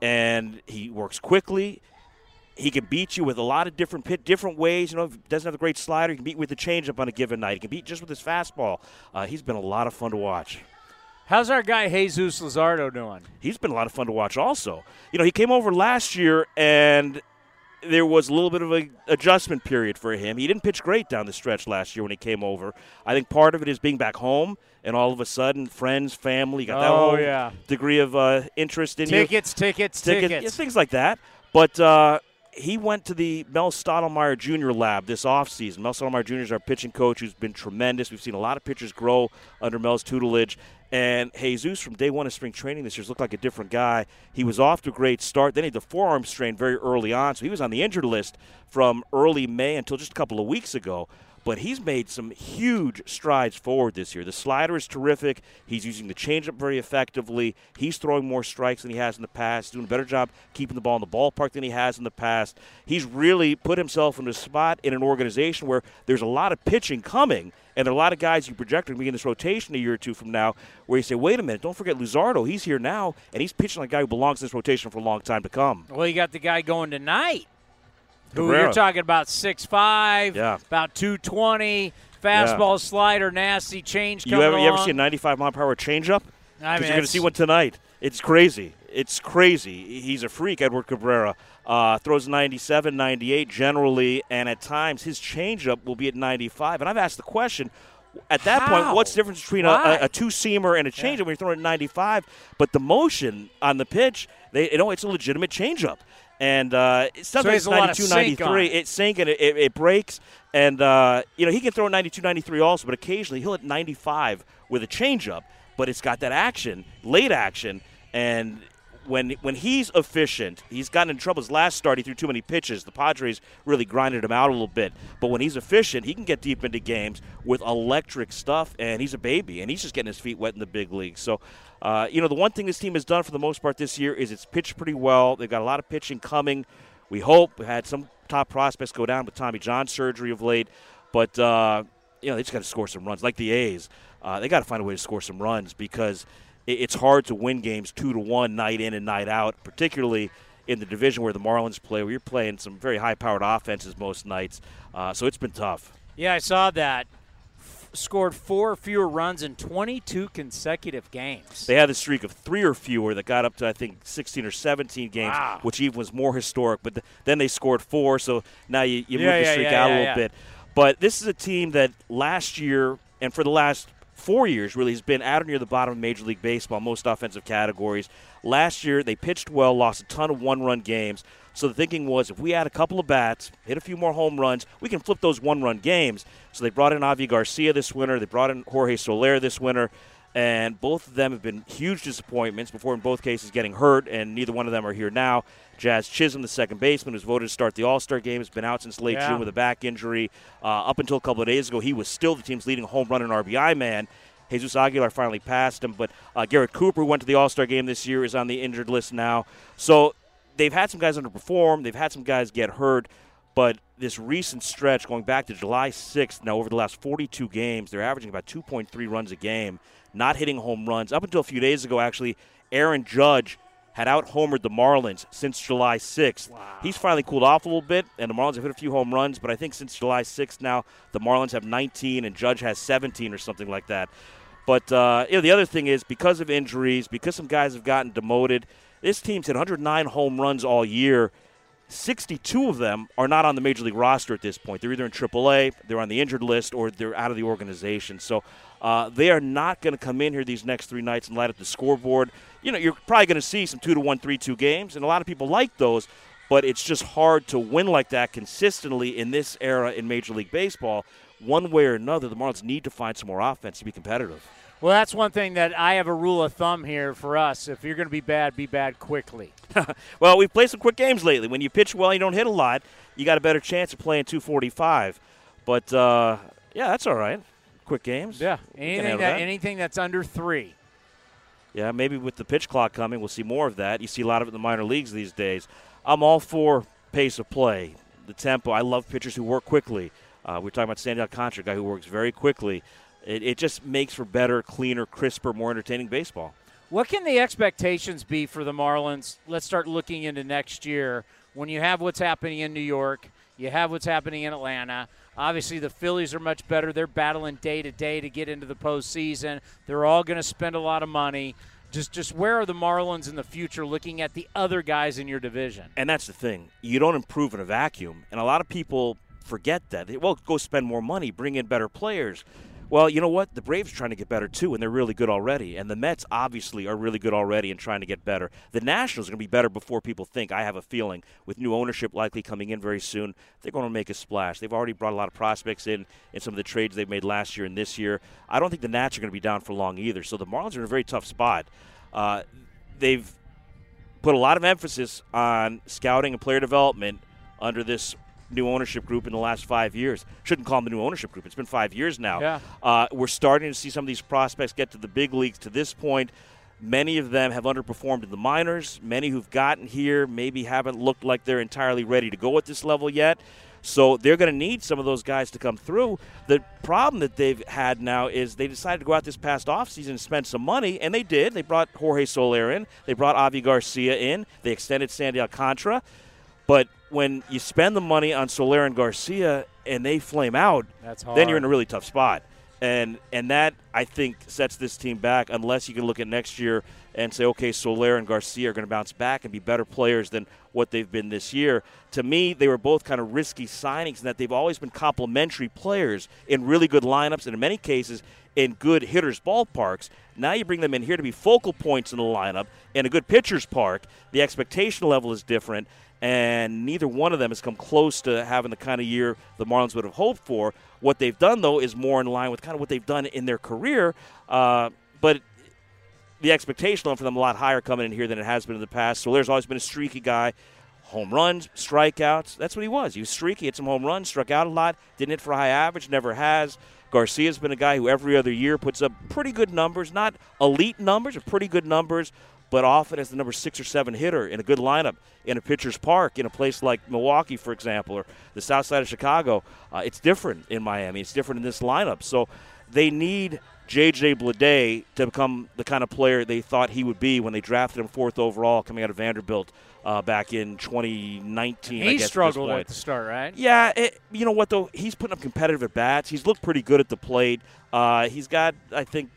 [0.00, 1.80] and he works quickly.
[2.56, 4.92] He can beat you with a lot of different pit, different ways.
[4.92, 6.12] You know, if he doesn't have a great slider.
[6.12, 7.54] He can beat with the changeup on a given night.
[7.54, 8.80] He can beat just with his fastball.
[9.12, 10.60] Uh, he's been a lot of fun to watch.
[11.26, 13.22] How's our guy Jesus Luzardo doing?
[13.40, 14.36] He's been a lot of fun to watch.
[14.36, 17.22] Also, you know, he came over last year and
[17.88, 20.36] there was a little bit of an adjustment period for him.
[20.36, 22.74] He didn't pitch great down the stretch last year when he came over.
[23.06, 26.14] I think part of it is being back home and all of a sudden friends,
[26.14, 27.50] family, got that Oh, whole yeah.
[27.66, 29.16] degree of uh, interest in you.
[29.16, 30.44] Tickets, tickets, tickets, tickets.
[30.44, 31.18] yeah, things like that.
[31.52, 32.18] But uh,
[32.56, 34.70] he went to the Mel Stottlemyre Jr.
[34.72, 35.78] lab this offseason.
[35.78, 36.34] Mel Stottlemyre Jr.
[36.36, 38.10] is our pitching coach who's been tremendous.
[38.10, 40.58] We've seen a lot of pitchers grow under Mel's tutelage.
[40.92, 44.06] And Jesus, from day one of spring training this year, looked like a different guy.
[44.32, 45.54] He was off to a great start.
[45.54, 48.04] Then he had the forearm strain very early on, so he was on the injured
[48.04, 48.38] list
[48.68, 51.08] from early May until just a couple of weeks ago
[51.44, 54.24] but he's made some huge strides forward this year.
[54.24, 55.42] The slider is terrific.
[55.66, 57.54] He's using the changeup very effectively.
[57.78, 59.72] He's throwing more strikes than he has in the past.
[59.74, 62.10] Doing a better job keeping the ball in the ballpark than he has in the
[62.10, 62.58] past.
[62.86, 66.64] He's really put himself in a spot in an organization where there's a lot of
[66.64, 69.08] pitching coming, and there are a lot of guys you project are going to be
[69.08, 70.54] in this rotation a year or two from now.
[70.86, 72.48] Where you say, wait a minute, don't forget Luzardo.
[72.48, 74.98] He's here now, and he's pitching like a guy who belongs in this rotation for
[74.98, 75.86] a long time to come.
[75.90, 77.46] Well, you got the guy going tonight.
[78.34, 78.62] Who Cabrera.
[78.64, 80.58] you're talking about six five, Yeah.
[80.66, 81.92] about two twenty,
[82.22, 86.22] fastball, slider, nasty change You ever, you ever see a 95 mile per hour changeup?
[86.62, 87.78] I Because mean, you're going to see one tonight.
[88.00, 88.74] It's crazy.
[88.92, 90.00] It's crazy.
[90.00, 91.34] He's a freak, Edward Cabrera.
[91.66, 96.80] Uh, throws 97, 98 generally, and at times his changeup will be at 95.
[96.80, 97.70] And I've asked the question
[98.30, 98.68] at that How?
[98.84, 99.96] point, what's the difference between a, Why?
[99.96, 102.26] a, a two seamer and a changeup when you're throwing at 95?
[102.58, 105.98] But the motion on the pitch, they you know it's a legitimate changeup.
[106.40, 108.66] And uh, it's So sometimes has a lot of 92, sink on 93.
[108.66, 108.72] it.
[108.72, 109.28] It's sinking.
[109.28, 110.20] It, it, it breaks.
[110.52, 114.44] And, uh, you know, he can throw 92, 93 also, but occasionally he'll hit 95
[114.68, 115.42] with a changeup.
[115.76, 117.80] But it's got that action, late action.
[118.12, 118.60] And
[119.06, 121.42] when when he's efficient, he's gotten in trouble.
[121.42, 122.84] His last start, he threw too many pitches.
[122.84, 124.92] The Padres really grinded him out a little bit.
[125.20, 129.14] But when he's efficient, he can get deep into games with electric stuff, and he's
[129.14, 131.20] a baby, and he's just getting his feet wet in the big leagues.
[131.20, 131.40] So,
[131.84, 133.98] uh, you know, the one thing this team has done for the most part this
[133.98, 135.36] year is it's pitched pretty well.
[135.36, 136.64] They've got a lot of pitching coming.
[137.10, 137.58] We hope.
[137.58, 140.68] We had some top prospects go down with Tommy John surgery of late,
[141.12, 141.84] but uh,
[142.22, 143.22] you know they just got to score some runs.
[143.22, 143.90] Like the A's,
[144.22, 146.24] uh, they got to find a way to score some runs because
[146.66, 150.30] it, it's hard to win games two to one night in and night out, particularly
[150.66, 154.24] in the division where the Marlins play, where you're playing some very high-powered offenses most
[154.24, 154.62] nights.
[154.94, 155.92] Uh, so it's been tough.
[156.16, 157.06] Yeah, I saw that.
[157.94, 161.66] Scored four fewer runs in 22 consecutive games.
[161.66, 164.44] They had a streak of three or fewer that got up to I think 16
[164.44, 165.60] or 17 games, Wow.
[165.62, 166.80] which even was more historic.
[166.82, 169.82] But th- then they scored four, so now you, you Yeah, move the streak yeah,
[169.84, 170.14] out yeah, a little yeah.
[170.16, 170.32] bit.
[170.74, 174.92] But this is a team that last year and for the last four years really
[174.92, 178.08] has been at or near the bottom of Major League Baseball, most offensive categories.
[178.42, 181.22] Last year, they pitched well, lost a ton of one run games.
[181.54, 184.12] So the thinking was if we add a couple of bats, hit a few more
[184.12, 186.26] home runs, we can flip those one run games.
[186.52, 189.90] So they brought in Avi Garcia this winter, they brought in Jorge Soler this winter.
[190.36, 194.34] And both of them have been huge disappointments before, in both cases, getting hurt, and
[194.34, 195.44] neither one of them are here now.
[195.78, 198.64] Jazz Chisholm, the second baseman, who's voted to start the All Star game, has been
[198.64, 199.28] out since late Yeah.
[199.28, 200.32] June with a back injury.
[200.60, 203.06] Uh, up until a couple of days ago, he was still the team's leading home
[203.08, 204.08] run and RBI man.
[204.50, 207.64] Jesus Aguilar finally passed him, but uh, Garrett Cooper, who went to the All Star
[207.66, 209.46] game this year, is on the injured list now.
[209.76, 210.16] So
[210.56, 213.08] they've had some guys underperform, they've had some guys get hurt,
[213.54, 217.90] but this recent stretch, going back to July 6th, now over the last 42 games,
[217.90, 219.78] they're averaging about 2.3 runs a game,
[220.12, 221.12] not hitting home runs.
[221.12, 222.36] Up until a few days ago, actually,
[222.72, 223.58] Aaron Judge
[223.92, 226.50] had out homered the Marlins since July 6th.
[226.82, 229.14] He's finally cooled off a little bit, and the Marlins have hit a few home
[229.14, 232.76] runs, but I think since July 6th now, the Marlins have 19 and Judge has
[232.78, 234.08] 17 or something like that.
[234.66, 237.84] But uh, you know, the other thing is because of injuries, because some guys have
[237.84, 238.66] gotten demoted,
[239.04, 241.30] this team's hit 109 home runs all year.
[241.88, 244.80] 62 of them are not on the major league roster at this point.
[244.80, 248.18] They're either in AAA, they're on the injured list, or they're out of the organization.
[248.18, 248.42] So
[248.80, 251.50] uh, they are not going to come in here these next three nights and light
[251.50, 252.32] up the scoreboard.
[252.62, 255.04] You know, you're probably going to see some two to one, three two games, and
[255.04, 256.08] a lot of people like those.
[256.48, 260.50] But it's just hard to win like that consistently in this era in Major League
[260.50, 261.04] Baseball.
[261.40, 264.48] One way or another, the Marlins need to find some more offense to be competitive.
[264.80, 267.68] Well, that's one thing that I have a rule of thumb here for us.
[267.68, 269.52] If you're going to be bad, be bad quickly.
[270.20, 271.48] Well, we've played some quick games lately.
[271.48, 272.82] When you pitch well, you don't hit a lot.
[273.16, 275.18] You got a better chance of playing 245.
[275.64, 276.36] But uh,
[276.74, 277.42] yeah, that's all right.
[277.84, 278.40] Quick games.
[278.40, 278.58] Yeah.
[278.76, 279.40] Anything that, that.
[279.40, 280.74] anything that's under three.
[281.72, 284.00] Yeah, maybe with the pitch clock coming, we'll see more of that.
[284.00, 285.66] You see a lot of it in the minor leagues these days.
[286.06, 288.70] I'm all for pace of play, the tempo.
[288.70, 290.12] I love pitchers who work quickly.
[290.44, 292.82] Uh, we are talking about Sandy Alcantara, a guy who works very quickly.
[293.26, 296.54] It, it just makes for better, cleaner, crisper, more entertaining baseball.
[296.90, 299.38] What can the expectations be for the Marlins?
[299.46, 303.70] Let's start looking into next year when you have what's happening in New York, you
[303.70, 305.08] have what's happening in Atlanta.
[305.38, 306.92] Obviously, the Phillies are much better.
[306.92, 309.60] They're battling day to day to get into the postseason.
[309.86, 311.54] They're all going to spend a lot of money.
[311.92, 315.28] Just, just where are the Marlins in the future looking at the other guys in
[315.28, 315.86] your division?
[315.96, 316.70] And that's the thing.
[316.82, 318.24] You don't improve in a vacuum.
[318.32, 320.08] And a lot of people forget that.
[320.08, 322.44] They, well, go spend more money, bring in better players.
[322.94, 323.52] Well, you know what?
[323.56, 325.76] The Braves are trying to get better too, and they're really good already.
[325.76, 328.52] And the Mets obviously are really good already and trying to get better.
[328.70, 330.52] The Nationals are going to be better before people think.
[330.52, 333.90] I have a feeling with new ownership likely coming in very soon, they're going to
[333.90, 334.60] make a splash.
[334.60, 337.24] They've already brought a lot of prospects in in some of the trades they've made
[337.24, 338.20] last year and this year.
[338.48, 340.22] I don't think the Nats are going to be down for long either.
[340.22, 341.66] So the Marlins are in a very tough spot.
[342.12, 342.44] Uh,
[343.00, 343.28] they've
[344.22, 347.18] put a lot of emphasis on scouting and player development
[347.60, 348.14] under this
[348.54, 350.24] new ownership group in the last five years.
[350.42, 351.46] Shouldn't call them the new ownership group.
[351.46, 352.40] It's been five years now.
[352.40, 352.60] Yeah.
[352.82, 355.70] Uh, we're starting to see some of these prospects get to the big leagues to
[355.70, 356.30] this point.
[356.80, 359.00] Many of them have underperformed in the minors.
[359.02, 362.84] Many who've gotten here maybe haven't looked like they're entirely ready to go at this
[362.84, 363.38] level yet.
[363.84, 366.18] So they're going to need some of those guys to come through.
[366.46, 370.10] The problem that they've had now is they decided to go out this past offseason
[370.10, 371.52] and spend some money, and they did.
[371.52, 376.02] They brought Jorge Soler in, they brought Avi Garcia in, they extended Sandy Alcantara.
[376.66, 380.86] But when you spend the money on Soler and Garcia and they flame out,
[381.34, 382.42] then you're in a really tough spot.
[382.80, 386.58] And and that I think sets this team back unless you can look at next
[386.58, 386.82] year
[387.14, 390.30] and say, okay, Soler and Garcia are going to bounce back and be better players
[390.30, 391.84] than what they've been this year.
[392.10, 395.68] To me, they were both kind of risky signings in that they've always been complementary
[395.68, 398.22] players in really good lineups and in many cases
[398.56, 400.10] in good hitters' ballparks.
[400.36, 403.08] Now you bring them in here to be focal points in the lineup in a
[403.08, 404.04] good pitcher's park.
[404.32, 405.86] The expectation level is different,
[406.24, 409.66] and neither one of them has come close to having the kind of year the
[409.66, 410.72] Marlins would have hoped for.
[411.00, 413.44] What they've done, though, is more in line with kind of what they've done in
[413.44, 414.14] their career.
[414.48, 414.88] Uh,
[415.20, 415.42] but
[416.40, 418.80] the expectation for them a lot higher coming in here than it has been in
[418.80, 419.20] the past.
[419.20, 420.54] Soler's always been a streaky guy.
[421.08, 422.56] Home runs, strikeouts.
[422.56, 423.12] That's what he was.
[423.12, 425.56] He was streaky, hit some home runs, struck out a lot, didn't hit for a
[425.56, 426.78] high average, never has.
[427.10, 430.98] Garcia's been a guy who every other year puts up pretty good numbers, not elite
[430.98, 432.32] numbers, but pretty good numbers,
[432.70, 435.60] but often as the number six or seven hitter in a good lineup in a
[435.60, 439.62] pitcher's park in a place like Milwaukee, for example, or the south side of Chicago.
[439.92, 441.20] Uh, it's different in Miami.
[441.20, 442.22] It's different in this lineup.
[442.22, 442.48] So
[442.90, 444.36] they need J.J.
[444.36, 448.00] Bleday to become the kind of player they thought he would be when they drafted
[448.00, 449.70] him fourth overall coming out of Vanderbilt
[450.06, 452.02] uh, back in 2019.
[452.02, 452.80] I He guess, struggled point.
[452.80, 453.54] at the start, right?
[453.56, 454.88] Yeah, it, you know what though?
[454.94, 456.30] He's putting up competitive at bats.
[456.30, 457.60] He's looked pretty good at the plate.
[457.92, 459.30] Uh, he's got, I think,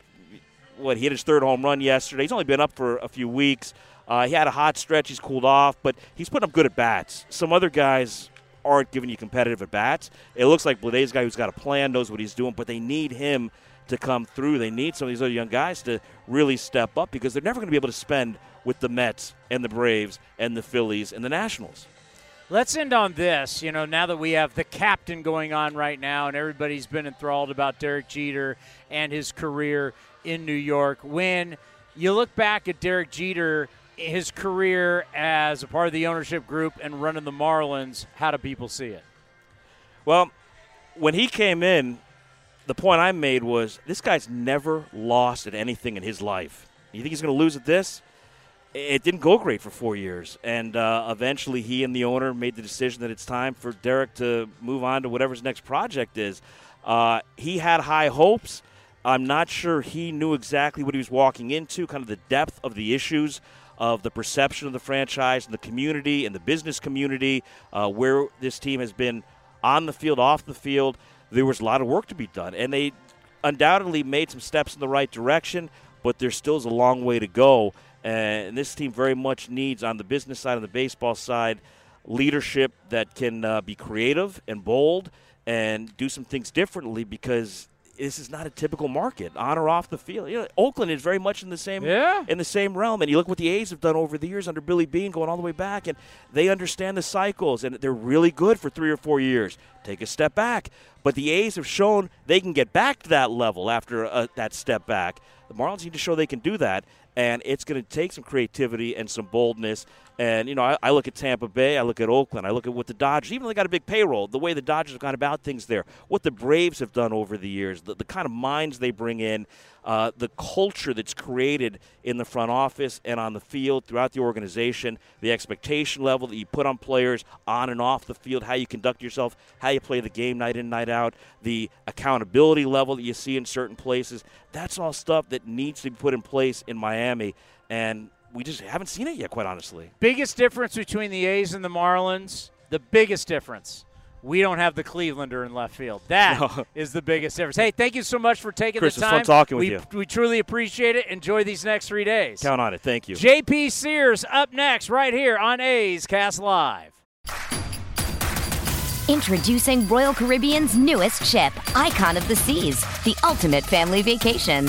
[0.78, 2.22] what he hit his third home run yesterday.
[2.22, 3.74] He's only been up for a few weeks.
[4.06, 5.08] Uh, he had a hot stretch.
[5.08, 7.26] He's cooled off, but he's putting up good at bats.
[7.28, 8.30] Some other guys
[8.64, 10.10] aren't giving you competitive at bats.
[10.34, 12.66] It looks like Bleday's a guy who's got a plan, knows what he's doing, but
[12.66, 13.50] they need him
[13.88, 14.58] to come through.
[14.58, 17.60] They need some of these other young guys to really step up because they're never
[17.60, 21.12] going to be able to spend with the Mets and the Braves and the Phillies
[21.12, 21.86] and the Nationals.
[22.50, 23.62] Let's end on this.
[23.62, 27.06] You know, now that we have the captain going on right now, and everybody's been
[27.06, 28.56] enthralled about Derek Jeter
[28.90, 29.92] and his career
[30.24, 30.98] in New York.
[31.02, 31.56] When
[31.96, 36.74] you look back at Derek Jeter, his career as a part of the ownership group
[36.80, 39.02] and running the Marlins, how do people see it?
[40.04, 40.30] Well,
[40.94, 41.98] when he came in,
[42.66, 46.68] the point I made was this guy's never lost at anything in his life.
[46.92, 48.02] You think he's going to lose at this?
[48.74, 52.54] It didn't go great for four years, and uh, eventually he and the owner made
[52.54, 56.18] the decision that it's time for Derek to move on to whatever his next project
[56.18, 56.42] is.
[56.84, 58.62] Uh, he had high hopes.
[59.04, 62.60] I'm not sure he knew exactly what he was walking into, kind of the depth
[62.62, 63.40] of the issues
[63.78, 68.26] of the perception of the franchise and the community and the business community, uh, where
[68.40, 69.22] this team has been
[69.62, 70.98] on the field, off the field.
[71.30, 72.92] There was a lot of work to be done, and they
[73.44, 75.70] undoubtedly made some steps in the right direction,
[76.02, 77.72] but there still is a long way to go.
[78.02, 81.60] And this team very much needs, on the business side, and the baseball side,
[82.04, 85.10] leadership that can uh, be creative and bold
[85.46, 89.90] and do some things differently because this is not a typical market on or off
[89.90, 90.30] the field.
[90.30, 92.24] You know, Oakland is very much in the same yeah.
[92.28, 93.02] in the same realm.
[93.02, 95.28] And you look what the A's have done over the years under Billy Beane, going
[95.28, 95.98] all the way back, and
[96.32, 99.58] they understand the cycles, and they're really good for three or four years.
[99.84, 100.70] Take a step back,
[101.02, 104.54] but the A's have shown they can get back to that level after uh, that
[104.54, 105.20] step back.
[105.48, 106.84] The Marlins need to show they can do that,
[107.16, 109.86] and it's going to take some creativity and some boldness.
[110.20, 112.66] And, you know, I, I, look at Tampa Bay, I look at Oakland, I look
[112.66, 114.92] at what the Dodgers, even though they got a big payroll, the way the Dodgers
[114.92, 118.04] have gone about things there, what the Braves have done over the years, the, the
[118.04, 119.46] kind of minds they bring in,
[119.84, 124.18] uh, the culture that's created in the front office and on the field throughout the
[124.18, 128.54] organization, the expectation level that you put on players on and off the field, how
[128.54, 132.96] you conduct yourself, how you play the game night in, night out, the accountability level
[132.96, 134.24] that you see in certain places.
[134.50, 137.36] That's all stuff that needs to be put in place in Miami.
[137.70, 139.90] And we just haven't seen it yet, quite honestly.
[140.00, 143.84] Biggest difference between the A's and the Marlins, the biggest difference.
[144.22, 146.02] We don't have the Clevelander in left field.
[146.08, 146.64] That no.
[146.74, 147.56] is the biggest difference.
[147.56, 149.10] Hey, thank you so much for taking Chris, the time.
[149.10, 149.98] fun talking we, with you.
[149.98, 151.06] We truly appreciate it.
[151.06, 152.40] Enjoy these next three days.
[152.40, 152.80] Count on it.
[152.80, 153.14] Thank you.
[153.14, 156.92] JP Sears up next, right here on A's Cast Live.
[159.08, 164.68] Introducing Royal Caribbean's newest ship, Icon of the Seas, the ultimate family vacation.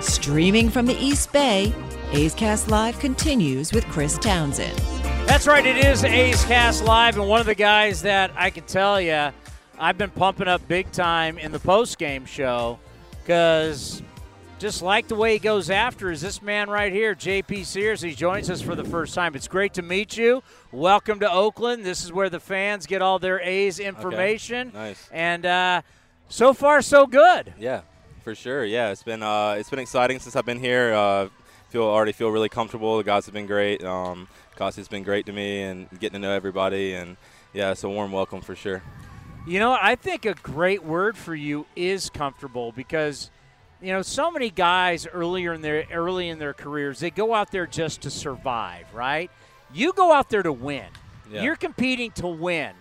[0.00, 1.72] Streaming from the East Bay,
[2.12, 4.76] A's Cast Live continues with Chris Townsend.
[5.26, 8.64] That's right, it is A's Cast Live, and one of the guys that I can
[8.64, 9.32] tell you
[9.78, 12.78] I've been pumping up big time in the post game show
[13.22, 14.02] because
[14.58, 18.00] just like the way he goes after is this man right here, JP Sears.
[18.00, 19.34] He joins us for the first time.
[19.34, 20.42] It's great to meet you.
[20.72, 21.84] Welcome to Oakland.
[21.84, 24.68] This is where the fans get all their A's information.
[24.68, 24.78] Okay.
[24.78, 25.08] Nice.
[25.12, 25.82] And uh,
[26.28, 27.52] so far, so good.
[27.58, 27.82] Yeah,
[28.24, 28.64] for sure.
[28.64, 30.94] Yeah, it's been uh, it's been exciting since I've been here.
[30.94, 31.28] Uh,
[31.68, 32.96] feel already feel really comfortable.
[32.96, 33.84] The guys have been great.
[33.84, 36.94] Um, has been great to me, and getting to know everybody.
[36.94, 37.18] And
[37.52, 38.82] yeah, it's a warm welcome for sure.
[39.46, 43.30] You know, I think a great word for you is comfortable because
[43.80, 47.50] you know, so many guys earlier in their early in their careers, they go out
[47.50, 49.30] there just to survive, right?
[49.72, 50.86] You go out there to win.
[51.30, 51.42] Yeah.
[51.42, 52.72] You're competing to win.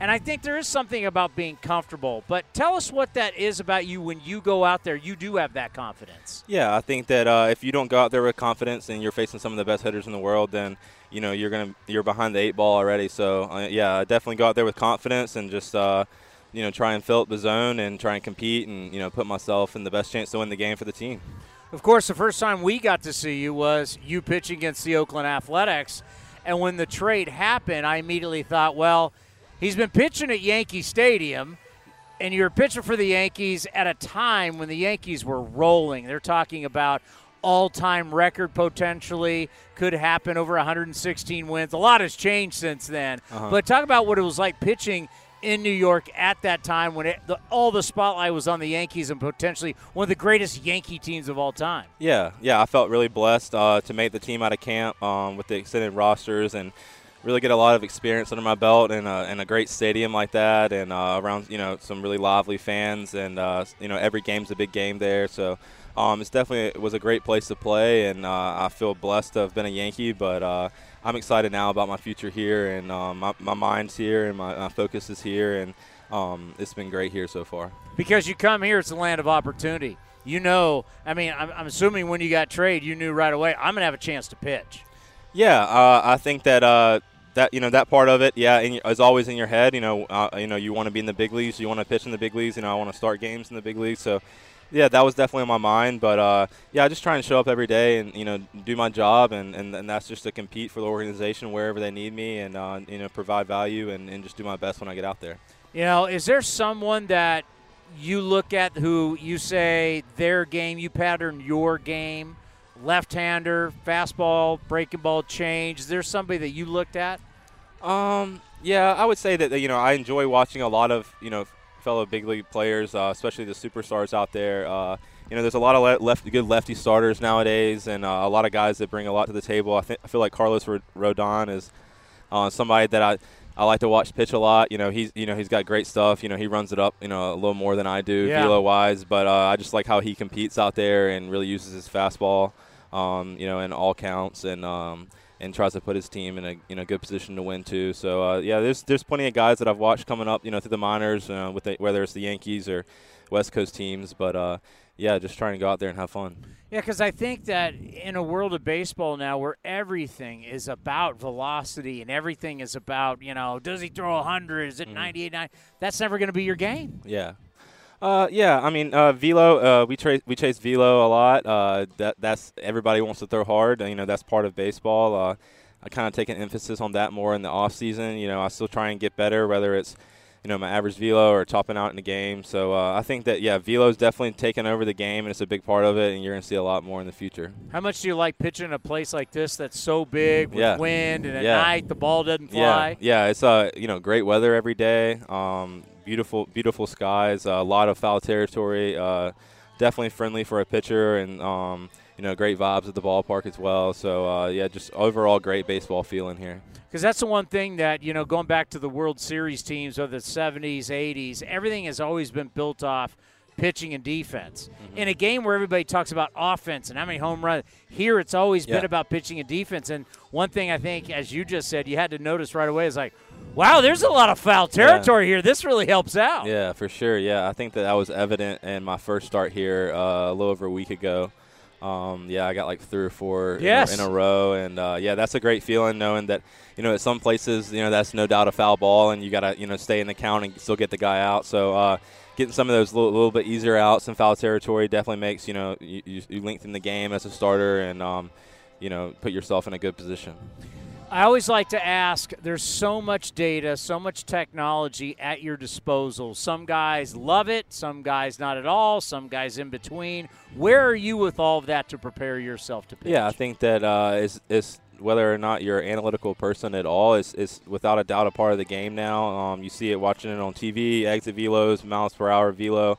[0.00, 2.24] And I think there is something about being comfortable.
[2.26, 4.96] But tell us what that is about you when you go out there.
[4.96, 6.42] You do have that confidence.
[6.48, 9.12] Yeah, I think that uh, if you don't go out there with confidence and you're
[9.12, 10.76] facing some of the best hitters in the world, then
[11.10, 13.06] you know you're gonna you're behind the eight ball already.
[13.06, 16.06] So uh, yeah, definitely go out there with confidence and just uh,
[16.54, 19.10] you know, try and fill up the zone and try and compete and, you know,
[19.10, 21.20] put myself in the best chance to win the game for the team.
[21.72, 24.94] Of course, the first time we got to see you was you pitching against the
[24.96, 26.02] Oakland Athletics.
[26.46, 29.12] And when the trade happened, I immediately thought, well,
[29.58, 31.58] he's been pitching at Yankee Stadium.
[32.20, 36.06] and you're pitching for the Yankees at a time when the Yankees were rolling.
[36.06, 37.02] They're talking about
[37.42, 41.72] all-time record potentially could happen over 116 wins.
[41.72, 43.20] A lot has changed since then.
[43.30, 43.50] Uh-huh.
[43.50, 45.08] But talk about what it was like pitching
[45.44, 48.66] in New York at that time when it, the, all the spotlight was on the
[48.66, 51.86] Yankees and potentially one of the greatest Yankee teams of all time.
[51.98, 55.36] Yeah, yeah, I felt really blessed uh, to make the team out of camp um,
[55.36, 56.72] with the extended rosters and
[57.22, 60.12] really get a lot of experience under my belt in a, in a great stadium
[60.12, 63.96] like that and uh, around you know some really lively fans and uh, you know
[63.96, 65.58] every game's a big game there so
[65.96, 69.32] um, it's definitely it was a great place to play and uh, I feel blessed
[69.34, 70.68] to have been a Yankee but uh,
[71.04, 74.56] I'm excited now about my future here and um, my, my mind's here and my,
[74.56, 75.74] my focus is here and
[76.10, 79.28] um, it's been great here so far Because you come here, it's a land of
[79.28, 79.98] opportunity.
[80.24, 83.54] You know, I mean, I'm, I'm assuming when you got traded, you knew right away,
[83.54, 84.82] I'm going to have a chance to pitch.
[85.34, 87.00] Yeah, uh, I think that uh,
[87.34, 89.74] that you know that part of it, yeah, in, is always in your head.
[89.74, 91.80] You know, uh, you know, you want to be in the big leagues, you want
[91.80, 92.56] to pitch in the big leagues.
[92.56, 94.00] You know, I want to start games in the big leagues.
[94.00, 94.22] So,
[94.70, 96.00] yeah, that was definitely on my mind.
[96.00, 98.76] But uh, yeah, I just try and show up every day and you know do
[98.76, 102.12] my job, and, and, and that's just to compete for the organization wherever they need
[102.12, 104.94] me, and uh, you know provide value and, and just do my best when I
[104.94, 105.38] get out there.
[105.72, 107.44] You know, is there someone that
[107.98, 112.36] you look at who you say their game, you pattern your game,
[112.82, 115.80] left-hander, fastball, breaking ball change?
[115.80, 117.20] Is there somebody that you looked at?
[117.82, 121.30] Um, yeah, I would say that you know I enjoy watching a lot of you
[121.30, 121.46] know
[121.84, 124.66] fellow big league players, uh, especially the superstars out there.
[124.66, 124.96] Uh,
[125.30, 128.28] you know, there's a lot of le- left good lefty starters nowadays, and uh, a
[128.28, 129.74] lot of guys that bring a lot to the table.
[129.76, 131.70] I think I feel like Carlos Rod- Rodon is
[132.32, 133.18] uh, somebody that I.
[133.56, 134.72] I like to watch pitch a lot.
[134.72, 136.24] You know, he's you know he's got great stuff.
[136.24, 136.96] You know, he runs it up.
[137.00, 138.42] You know, a little more than I do, Yeah.
[138.42, 139.04] velo wise.
[139.04, 142.50] But uh, I just like how he competes out there and really uses his fastball.
[142.92, 145.06] Um, you know, in all counts and um,
[145.44, 147.92] and tries to put his team in a you know good position to win too.
[147.92, 150.44] So uh, yeah, there's there's plenty of guys that I've watched coming up.
[150.44, 152.84] You know, through the minors, uh, with the, whether it's the Yankees or
[153.30, 154.14] West Coast teams.
[154.14, 154.58] But uh,
[154.96, 156.36] yeah, just trying to go out there and have fun.
[156.70, 161.20] Yeah, because I think that in a world of baseball now where everything is about
[161.20, 164.64] velocity and everything is about, you know, does he throw 100?
[164.64, 165.48] Is it 98, 9?
[165.78, 167.00] That's never going to be your game.
[167.04, 167.34] Yeah.
[168.04, 169.82] Uh, yeah, I mean, uh, velo.
[169.82, 171.46] Uh, we chase we chase velo a lot.
[171.46, 173.80] Uh, that that's everybody wants to throw hard.
[173.80, 175.14] You know, that's part of baseball.
[175.14, 175.36] Uh,
[175.82, 178.18] I kind of take an emphasis on that more in the off season.
[178.18, 179.96] You know, I still try and get better, whether it's
[180.44, 182.44] you know my average velo or topping out in the game.
[182.44, 185.46] So uh, I think that yeah, velo's definitely taken over the game, and it's a
[185.46, 186.12] big part of it.
[186.12, 187.54] And you're gonna see a lot more in the future.
[187.72, 190.58] How much do you like pitching in a place like this that's so big with
[190.58, 190.76] Yeah.
[190.76, 191.56] wind and at Yeah.
[191.56, 192.98] night the ball doesn't fly?
[193.00, 195.20] Yeah, yeah, it's uh, you know, great weather every day.
[195.30, 197.46] Um, beautiful, beautiful skies.
[197.46, 198.96] a lot of foul territory.
[198.96, 199.32] Uh,
[199.78, 203.58] definitely friendly for a pitcher, and um, you know, great vibes at the ballpark as
[203.58, 203.92] well.
[203.92, 206.62] So uh, yeah, just overall great baseball feeling here.
[206.88, 209.98] Because that's the one thing that, you know, going back to the World Series teams
[209.98, 213.16] of the 70s, 80s, everything has always been built off
[213.56, 214.70] pitching and defense.
[214.72, 214.98] Mm-hmm.
[214.98, 218.32] In a game where everybody talks about offense and how many home runs, here it's
[218.32, 219.90] always been about pitching and defense.
[219.90, 222.86] And one thing I think, as you just said, you had to notice right away
[222.86, 223.12] is like,
[223.54, 225.42] wow, there's a lot of foul territory here.
[225.42, 226.46] This really helps out.
[226.46, 227.18] Yeah, for sure.
[227.18, 230.50] Yeah, I think that that was evident in my first start here uh, a little
[230.50, 231.30] over a week ago.
[231.82, 234.96] Um, yeah, I got like three or four in a- in, a, row, and uh,
[234.98, 236.40] yeah, that's a great feeling knowing that
[236.76, 239.30] you know at some places you know that's no doubt a foul ball, and you
[239.30, 241.44] gotta you know stay in the count and still get the guy out.
[241.44, 241.96] So uh,
[242.36, 245.52] getting some of those little, little bit easier outs in foul territory definitely makes you
[245.52, 248.30] know you, you, you lengthen the game as a starter and um,
[248.80, 250.32] you know put yourself in a good position.
[251.14, 256.34] I always like to ask there's so much data, so much technology at your disposal.
[256.34, 260.28] Some guys love it, some guys not at all, some guys in between.
[260.56, 263.12] Where are you with all of that to prepare yourself to pitch?
[263.12, 266.84] Yeah, I think that uh, is is whether or not you're an analytical person at
[266.84, 269.28] all is, is without a doubt a part of the game now.
[269.28, 272.98] Um, you see it watching it on TV, exit velos, miles per hour velo,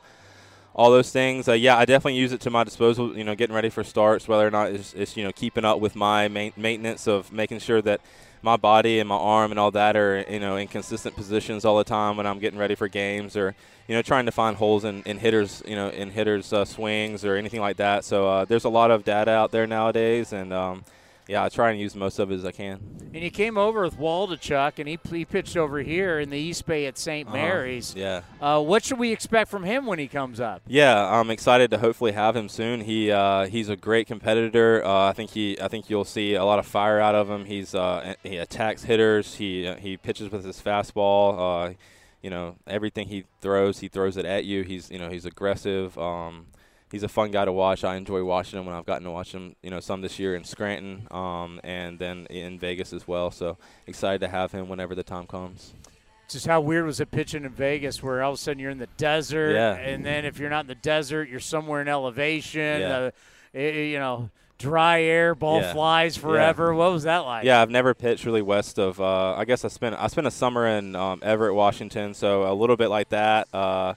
[0.76, 1.48] all those things.
[1.48, 3.16] Uh, yeah, I definitely use it to my disposal.
[3.16, 5.80] You know, getting ready for starts, whether or not it's, it's you know keeping up
[5.80, 8.00] with my main, maintenance of making sure that
[8.42, 11.78] my body and my arm and all that are you know in consistent positions all
[11.78, 13.54] the time when I'm getting ready for games or
[13.88, 17.24] you know trying to find holes in, in hitters you know in hitters uh, swings
[17.24, 18.04] or anything like that.
[18.04, 20.84] So uh, there's a lot of data out there nowadays, and um,
[21.28, 22.80] yeah, I try and use most of it as I can.
[23.12, 26.66] And you came over with Waldichuk, and he, he pitched over here in the East
[26.66, 27.26] Bay at St.
[27.26, 27.36] Uh-huh.
[27.36, 27.94] Mary's.
[27.96, 28.20] Yeah.
[28.40, 30.62] Uh, what should we expect from him when he comes up?
[30.66, 32.82] Yeah, I'm excited to hopefully have him soon.
[32.82, 34.84] He uh, he's a great competitor.
[34.84, 37.46] Uh, I think he I think you'll see a lot of fire out of him.
[37.46, 39.36] He's uh, he attacks hitters.
[39.36, 41.70] He uh, he pitches with his fastball.
[41.70, 41.74] Uh,
[42.22, 44.62] you know everything he throws, he throws it at you.
[44.62, 45.96] He's you know he's aggressive.
[45.96, 46.46] Um,
[46.92, 47.84] he's a fun guy to watch.
[47.84, 49.56] I enjoy watching him when I've gotten to watch him.
[49.62, 53.30] You know some this year in Scranton, um, and then in Vegas as well.
[53.30, 53.56] So
[53.86, 55.72] excited to have him whenever the time comes.
[56.28, 58.78] just how weird was it pitching in Vegas, where all of a sudden you're in
[58.78, 59.74] the desert, Yeah.
[59.74, 62.80] and then if you're not in the desert, you're somewhere in elevation.
[62.80, 63.10] Yeah.
[63.54, 65.72] Uh, you know, dry air, ball Yeah.
[65.72, 66.22] flies Yeah.
[66.22, 66.74] forever.
[66.74, 67.44] What was that like?
[67.44, 69.00] Yeah, I've never pitched really west of.
[69.00, 72.54] Uh, I guess I spent I spent a summer in um, Everett, Washington, so a
[72.54, 73.46] little bit like that.
[73.54, 73.94] Uh,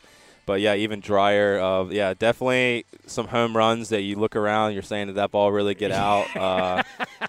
[0.49, 1.59] but yeah, even drier.
[1.59, 5.51] Uh, yeah, definitely some home runs that you look around, you're saying, did that ball
[5.51, 6.35] really get out?
[6.35, 6.81] uh,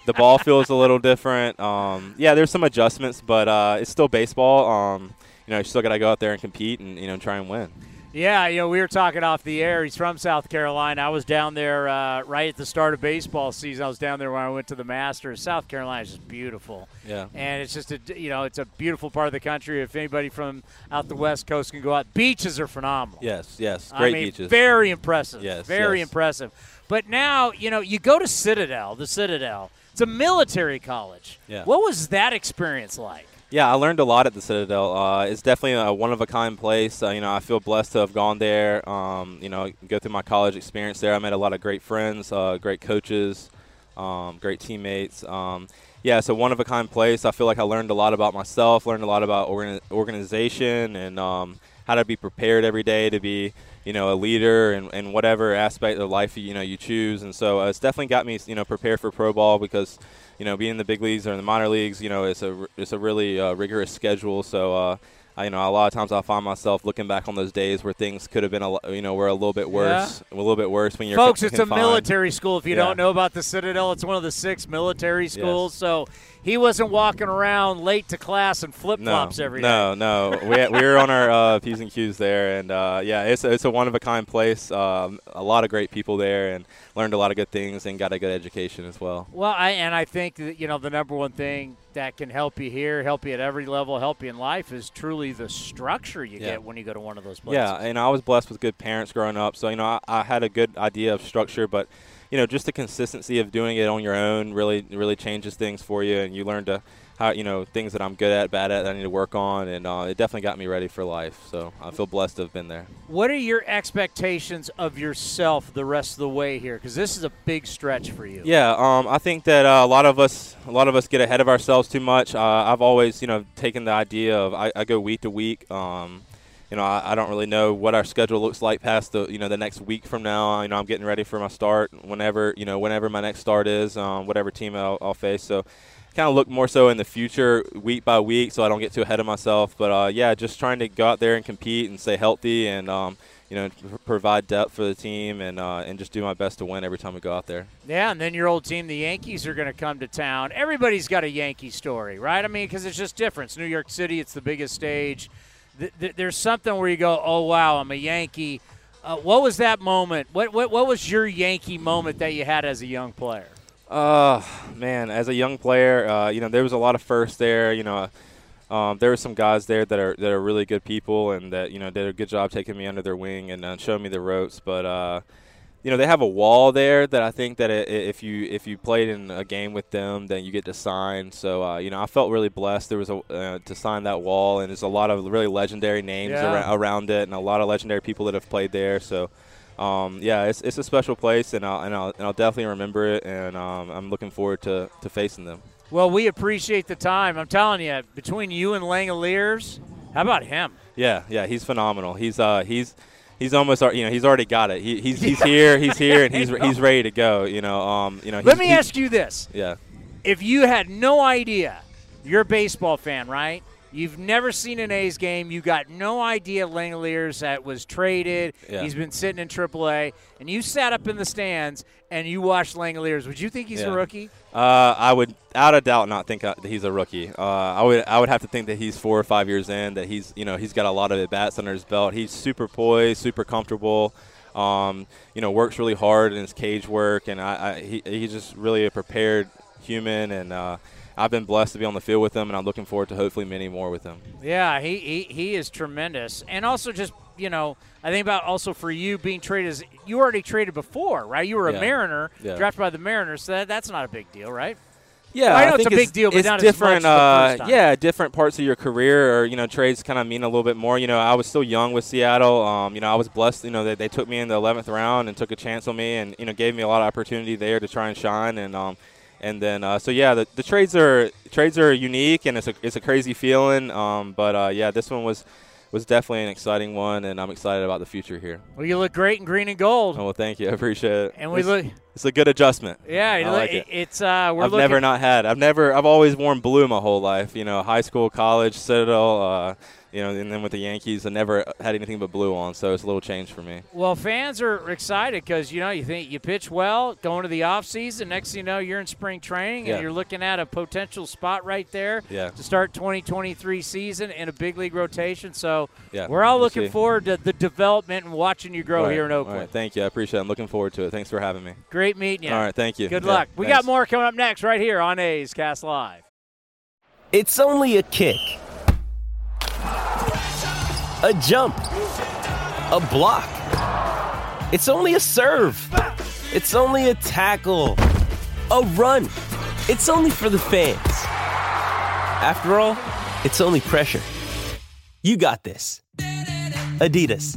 [0.07, 1.61] the ball feels a little different.
[1.61, 4.67] Um, yeah, there's some adjustments, but uh, it's still baseball.
[4.71, 5.15] Um,
[5.47, 7.37] you know, you still got to go out there and compete and you know try
[7.37, 7.71] and win.
[8.13, 9.85] Yeah, you know, we were talking off the air.
[9.85, 11.01] He's from South Carolina.
[11.03, 13.85] I was down there uh, right at the start of baseball season.
[13.85, 15.41] I was down there when I went to the Masters.
[15.41, 16.89] South Carolina is just beautiful.
[17.07, 17.27] Yeah.
[17.35, 19.81] And it's just a you know it's a beautiful part of the country.
[19.81, 23.21] If anybody from out the West Coast can go out, beaches are phenomenal.
[23.23, 24.51] Yes, yes, great I mean, beaches.
[24.51, 25.45] Very impressive.
[25.45, 26.09] Yes, Very yes.
[26.09, 26.51] impressive.
[26.89, 29.71] But now, you know, you go to Citadel, the Citadel.
[29.93, 31.39] It's a military college.
[31.47, 31.65] Yeah.
[31.65, 33.27] What was that experience like?
[33.51, 34.97] Yeah, I learned a lot at the Citadel.
[34.97, 37.03] Uh, it's definitely a one of a kind place.
[37.03, 38.89] Uh, you know, I feel blessed to have gone there.
[38.89, 41.15] Um, you know, go through my college experience there.
[41.15, 43.51] I met a lot of great friends, uh, great coaches,
[43.97, 45.25] um, great teammates.
[45.25, 45.67] Um,
[46.05, 47.25] yeah, it's a one of a kind place.
[47.25, 50.95] I feel like I learned a lot about myself, learned a lot about organi- organization,
[50.95, 53.53] and um, how to be prepared every day to be,
[53.91, 57.25] you know, a leader in, in whatever aspect of life you know you choose.
[57.25, 59.99] And so uh, it's definitely got me, you know, prepared for pro ball because
[60.39, 62.41] you know, being in the big leagues or in the minor leagues, you know, it's
[62.41, 64.45] a it's a really uh, rigorous schedule.
[64.45, 64.97] So, uh,
[65.37, 67.83] I, you know, a lot of times I find myself looking back on those days
[67.83, 70.55] where things could have been, a, you know, were a little bit worse, a little
[70.55, 72.59] bit worse when you're Folks, it's a military school.
[72.59, 72.85] If you Yeah.
[72.85, 75.75] don't know about the Citadel, it's one of the six military schools.
[75.75, 76.07] So
[76.43, 79.69] he wasn't walking around late to class in flip flops no, every day.
[79.69, 80.39] no, no.
[80.43, 83.53] we we were on our uh, p's and q's there, and uh, yeah, it's a,
[83.53, 84.71] it's a one of a kind place.
[84.71, 87.99] Um, a lot of great people there, and learned a lot of good things, and
[87.99, 89.29] got a good education as well.
[89.33, 92.59] Well, I and I think that you know the number one thing that can help
[92.61, 96.25] you here, help you at every level, help you in life is truly the structure
[96.25, 96.53] you Yeah.
[96.53, 97.59] get when you go to one of those places.
[97.59, 100.23] Yeah, and I was blessed with good parents growing up, so you know I, I
[100.23, 101.89] had a good idea of structure, but
[102.31, 105.83] you know just the consistency of doing it on your own really really changes things
[105.83, 106.83] for you, and you learn to
[107.21, 109.35] how you know things that I'm good at, bad at, that I need to work
[109.35, 111.39] on, and uh, it definitely got me ready for life.
[111.51, 112.87] So I feel blessed to have been there.
[113.09, 116.77] What are your expectations of yourself the rest of the way here?
[116.77, 118.41] Because this is a big stretch for you.
[118.45, 121.21] Yeah, um, I think that uh, a lot of us, a lot of us get
[121.21, 122.35] ahead of ourselves too much.
[122.35, 125.71] Uh, I've always, you know, taken the idea of I, I go week to week.
[125.71, 126.23] Um,
[126.71, 129.39] you know, I, I don't really know what our schedule looks like past the, you
[129.39, 130.63] know, the next week from now.
[130.63, 133.67] You know, I'm getting ready for my start whenever, you know, whenever my next start
[133.67, 135.43] is, um, whatever team I'll, I'll face.
[135.43, 135.65] So,
[136.15, 138.93] kind of look more so in the future, week by week, so I don't get
[138.93, 139.77] too ahead of myself.
[139.77, 142.89] But uh, yeah, just trying to go out there and compete and stay healthy and.
[142.89, 143.17] Um,
[143.51, 146.59] you know, pr- provide depth for the team and uh, and just do my best
[146.59, 147.67] to win every time we go out there.
[147.87, 150.53] Yeah, and then your old team, the Yankees, are going to come to town.
[150.53, 152.45] Everybody's got a Yankee story, right?
[152.45, 153.51] I mean, because it's just different.
[153.51, 155.29] It's New York City, it's the biggest stage.
[155.81, 158.61] Th- th- there's something where you go, oh, wow, I'm a Yankee.
[159.03, 160.29] Uh, what was that moment?
[160.33, 163.49] What, what, what was your Yankee moment that you had as a young player?
[163.89, 164.43] Uh,
[164.77, 167.73] man, as a young player, uh, you know, there was a lot of firsts there.
[167.73, 168.11] You know,
[168.71, 171.73] um, there were some guys there that are that are really good people and that
[171.73, 174.09] you know did a good job taking me under their wing and uh, showing me
[174.09, 174.61] the ropes.
[174.65, 175.21] But uh,
[175.83, 178.77] you know, they have a wall there that I think that if you if you
[178.77, 181.33] played in a game with them, then you get to sign.
[181.33, 182.89] So uh, you know, I felt really blessed.
[182.91, 186.03] There was a uh, to sign that wall, and there's a lot of really legendary
[186.03, 186.53] names Yeah.
[186.53, 189.01] around, around it, and a lot of legendary people that have played there.
[189.01, 189.31] So.
[189.79, 193.07] Um, yeah, it's, it's a special place, and I'll, and, I'll, and I'll definitely remember
[193.15, 195.63] it, and um, I'm looking forward to, to facing them.
[195.91, 197.39] Well, we appreciate the time.
[197.39, 199.79] I'm telling you, between you and Langeliers,
[200.13, 200.73] how about him?
[200.97, 202.13] Yeah, yeah, he's phenomenal.
[202.13, 202.95] He's uh, he's
[203.41, 204.81] he's almost you know he's already got it.
[204.83, 207.45] He, he's he's here, he's here, and he's he's ready to go.
[207.45, 208.41] You know, um, you know.
[208.41, 209.49] Let me ask you this.
[209.53, 209.75] Yeah.
[210.23, 211.83] if you had no idea,
[212.25, 213.65] you're a baseball fan, right?
[213.93, 215.51] You've never seen an A's game.
[215.51, 218.55] You got no idea Langeliers that was traded.
[218.69, 218.83] Yeah.
[218.83, 222.77] He's been sitting in AAA, and you sat up in the stands and you watched
[222.77, 223.27] Langeliers.
[223.27, 224.31] Would you think he's a rookie?
[224.53, 227.29] Uh, I would, out of doubt, not think uh, that he's a rookie.
[227.29, 229.95] Uh, I would, I would have to think that he's four or five years in.
[229.95, 232.13] That he's, you know, he's got a lot of at bats under his belt.
[232.13, 234.13] He's super poised, super comfortable.
[234.55, 238.33] Um, you know, works really hard in his cage work, and I, I he, he's
[238.33, 239.49] just really a prepared
[239.83, 240.33] human.
[240.33, 240.79] And uh,
[241.17, 243.17] I've been blessed to be on the field with him, and I'm looking forward to
[243.17, 244.19] hopefully many more with him.
[244.43, 246.43] Yeah, he, he, he is tremendous.
[246.49, 250.19] And also just, you know, I think about also for you being traded as you
[250.19, 251.47] already traded before, right?
[251.47, 251.81] You were a Yeah.
[251.81, 252.57] Mariner, Yeah.
[252.57, 254.77] drafted by the Mariners, so that, that's not a big deal, right?
[255.33, 256.97] Yeah, I know think it's a big deal, but it's not different.
[256.97, 257.69] as much the uh, first time.
[257.69, 260.65] yeah, different parts of your career, or you know, trades kind of mean a little
[260.65, 260.99] bit more.
[260.99, 262.63] You know, I was still young with Seattle.
[262.67, 263.63] Um, you know, I was blessed.
[263.63, 265.95] You know, that they took me in the 11th round and took a chance on
[265.95, 268.59] me, and you know, gave me a lot of opportunity there to try and shine.
[268.59, 268.97] And um,
[269.41, 272.75] And then, uh, so yeah, the, the trades are trades are unique, and it's a
[272.83, 273.91] it's a crazy feeling.
[273.91, 275.45] Um, but uh, yeah, this one was
[275.93, 278.61] was definitely an exciting one, and I'm excited about the future here.
[278.77, 280.17] Well, you look great in green and gold.
[280.19, 280.69] Oh, well, thank you.
[280.69, 281.35] I appreciate it.
[281.37, 281.87] And we it's, look.
[282.15, 282.99] It's a good adjustment.
[283.09, 283.87] Yeah, like it.
[283.91, 285.47] it's uh, we're I've never not had.
[285.47, 285.93] I've never.
[285.95, 287.55] I've always worn blue my whole life.
[287.55, 289.43] You know, high school, college, Citadel.
[289.43, 289.75] Uh,
[290.13, 292.93] you know, and then with the Yankees, I never had anything but blue on, so
[292.95, 293.83] it's a little change for me.
[293.93, 297.63] Well, fans are excited because you know you think you pitch well going to the
[297.63, 298.29] off season.
[298.31, 299.93] Next thing you know, you're in spring training Yeah.
[299.95, 302.51] and you're looking at a potential spot right there Yeah.
[302.51, 305.55] to start 2023 season in a big league rotation.
[305.55, 306.91] So Yeah, we're all we'll looking see.
[306.91, 309.61] forward to the development and watching you grow Right, here in Oakland.
[309.61, 310.03] right, thank you.
[310.03, 310.43] I appreciate it.
[310.43, 311.13] I'm looking forward to it.
[311.13, 311.75] Thanks for having me.
[311.89, 312.55] Great meeting you.
[312.55, 313.09] All right, thank you.
[313.09, 313.49] Good Yeah, luck.
[313.57, 313.79] We thanks.
[313.79, 316.23] got more coming up next right here on A's Cast Live.
[317.33, 318.37] It's only a kick,
[321.23, 321.77] a jump,
[322.93, 323.49] a block.
[324.73, 325.77] It's only a serve.
[326.53, 327.97] It's only a tackle,
[328.71, 329.25] a run.
[329.89, 330.99] It's only for the fans.
[332.43, 332.97] After all,
[333.45, 334.21] it's only pressure.
[335.23, 336.03] You got this.
[336.19, 337.57] Adidas.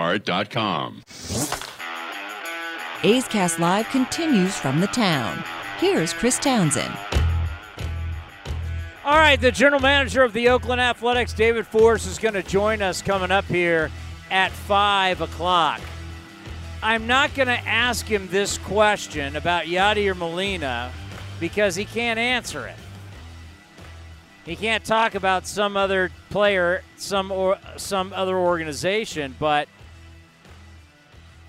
[0.01, 1.03] lastdivebar.com.
[3.03, 5.43] A's Cast Live continues from the town.
[5.79, 6.95] Here's Chris Townsend.
[9.03, 12.83] All right, the general manager of the Oakland Athletics, David Forst, is going to join
[12.83, 13.89] us coming up here
[14.29, 15.81] at 5 o'clock.
[16.83, 20.91] I'm not going to ask him this question about Yadier Molina
[21.39, 22.75] because he can't answer it.
[24.45, 29.67] He can't talk about some other player, some or some other organization, but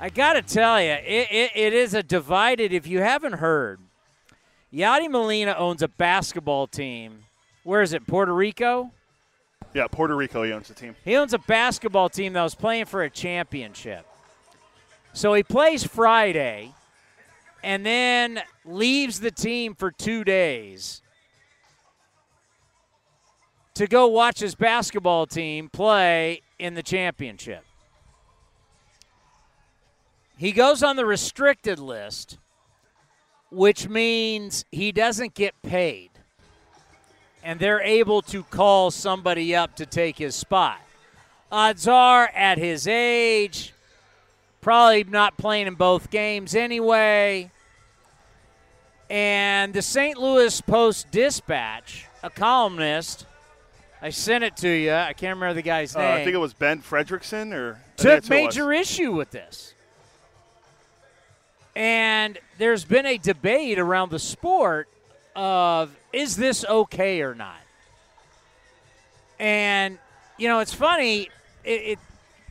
[0.02, 2.72] I got to tell you, it, it, it is a divided.
[2.72, 3.78] If you haven't heard,
[4.74, 7.20] Yadi Molina owns a basketball team.
[7.62, 8.04] Where is it?
[8.08, 8.90] Puerto Rico?
[9.72, 10.96] Yeah, Puerto Rico he owns the team.
[11.04, 14.04] He owns a basketball team that was playing for a championship.
[15.12, 16.72] So he plays Friday
[17.62, 21.00] and then leaves the team for two days
[23.74, 27.64] to go watch his basketball team play in the championship.
[30.42, 32.36] He goes on the restricted list,
[33.52, 36.10] which means he doesn't get paid.
[37.44, 40.80] And they're able to call somebody up to take his spot.
[41.52, 43.72] Odds are, at his age,
[44.60, 47.52] probably not playing in both games anyway.
[49.08, 50.18] And the St.
[50.18, 53.26] Louis Post Dispatch, a columnist,
[54.00, 54.92] I sent it to you.
[54.92, 56.20] I can't remember the guy's Uh, name.
[56.20, 58.56] I think it was Ben Frederickson or took that's who it was.
[58.56, 59.74] major issue with this.
[61.74, 64.88] And there's been a debate around the sport
[65.34, 67.60] of is this okay or not?
[69.38, 69.98] And
[70.38, 71.30] you know, it's funny.
[71.64, 71.98] It, it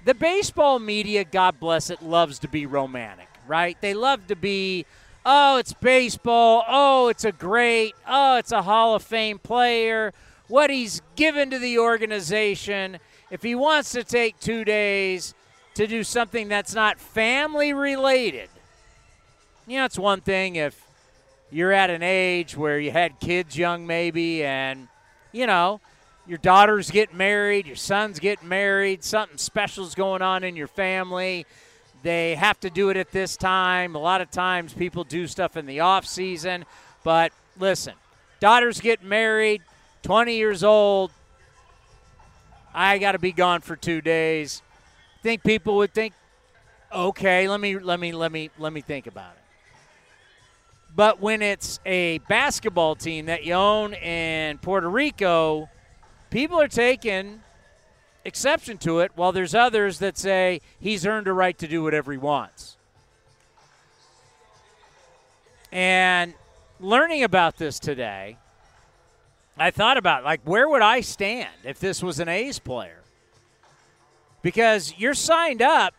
[0.04, 3.78] the baseball media, God bless it, loves to be romantic, right?
[3.82, 4.86] They love to be,
[5.26, 6.64] oh, it's baseball.
[6.68, 7.94] Oh, it's a great.
[8.08, 10.14] Oh, it's a Hall of Fame player.
[10.48, 12.98] What he's given to the organization.
[13.30, 15.34] If he wants to take two days
[15.76, 18.50] to do something that's not family related,
[19.68, 20.82] you know, it's one thing if
[21.52, 24.88] you're at an age where you had kids young, maybe, and,
[25.32, 25.80] you know,
[26.28, 31.46] your daughter's getting married, your son's getting married, something special's going on in your family.
[32.04, 33.96] They have to do it at this time.
[33.96, 36.66] A lot of times people do stuff in the off season,
[37.04, 37.94] but listen,
[38.40, 39.62] daughter's getting married,
[40.04, 41.12] 20 years old.
[42.74, 44.62] I got to be gone for 2 days.
[45.22, 46.14] Think people would think
[46.94, 49.41] okay, let me let me let me let me think about it.
[50.96, 55.70] But when it's a basketball team that you own in Puerto Rico,
[56.30, 57.42] people are taking
[58.26, 62.12] exception to it, while there's others that say he's earned a right to do whatever
[62.12, 62.78] he wants.
[65.72, 66.34] And
[66.80, 68.38] learning about this today,
[69.58, 73.00] I thought about like where would I stand if this was an A's player?
[74.42, 75.94] Because you're signed up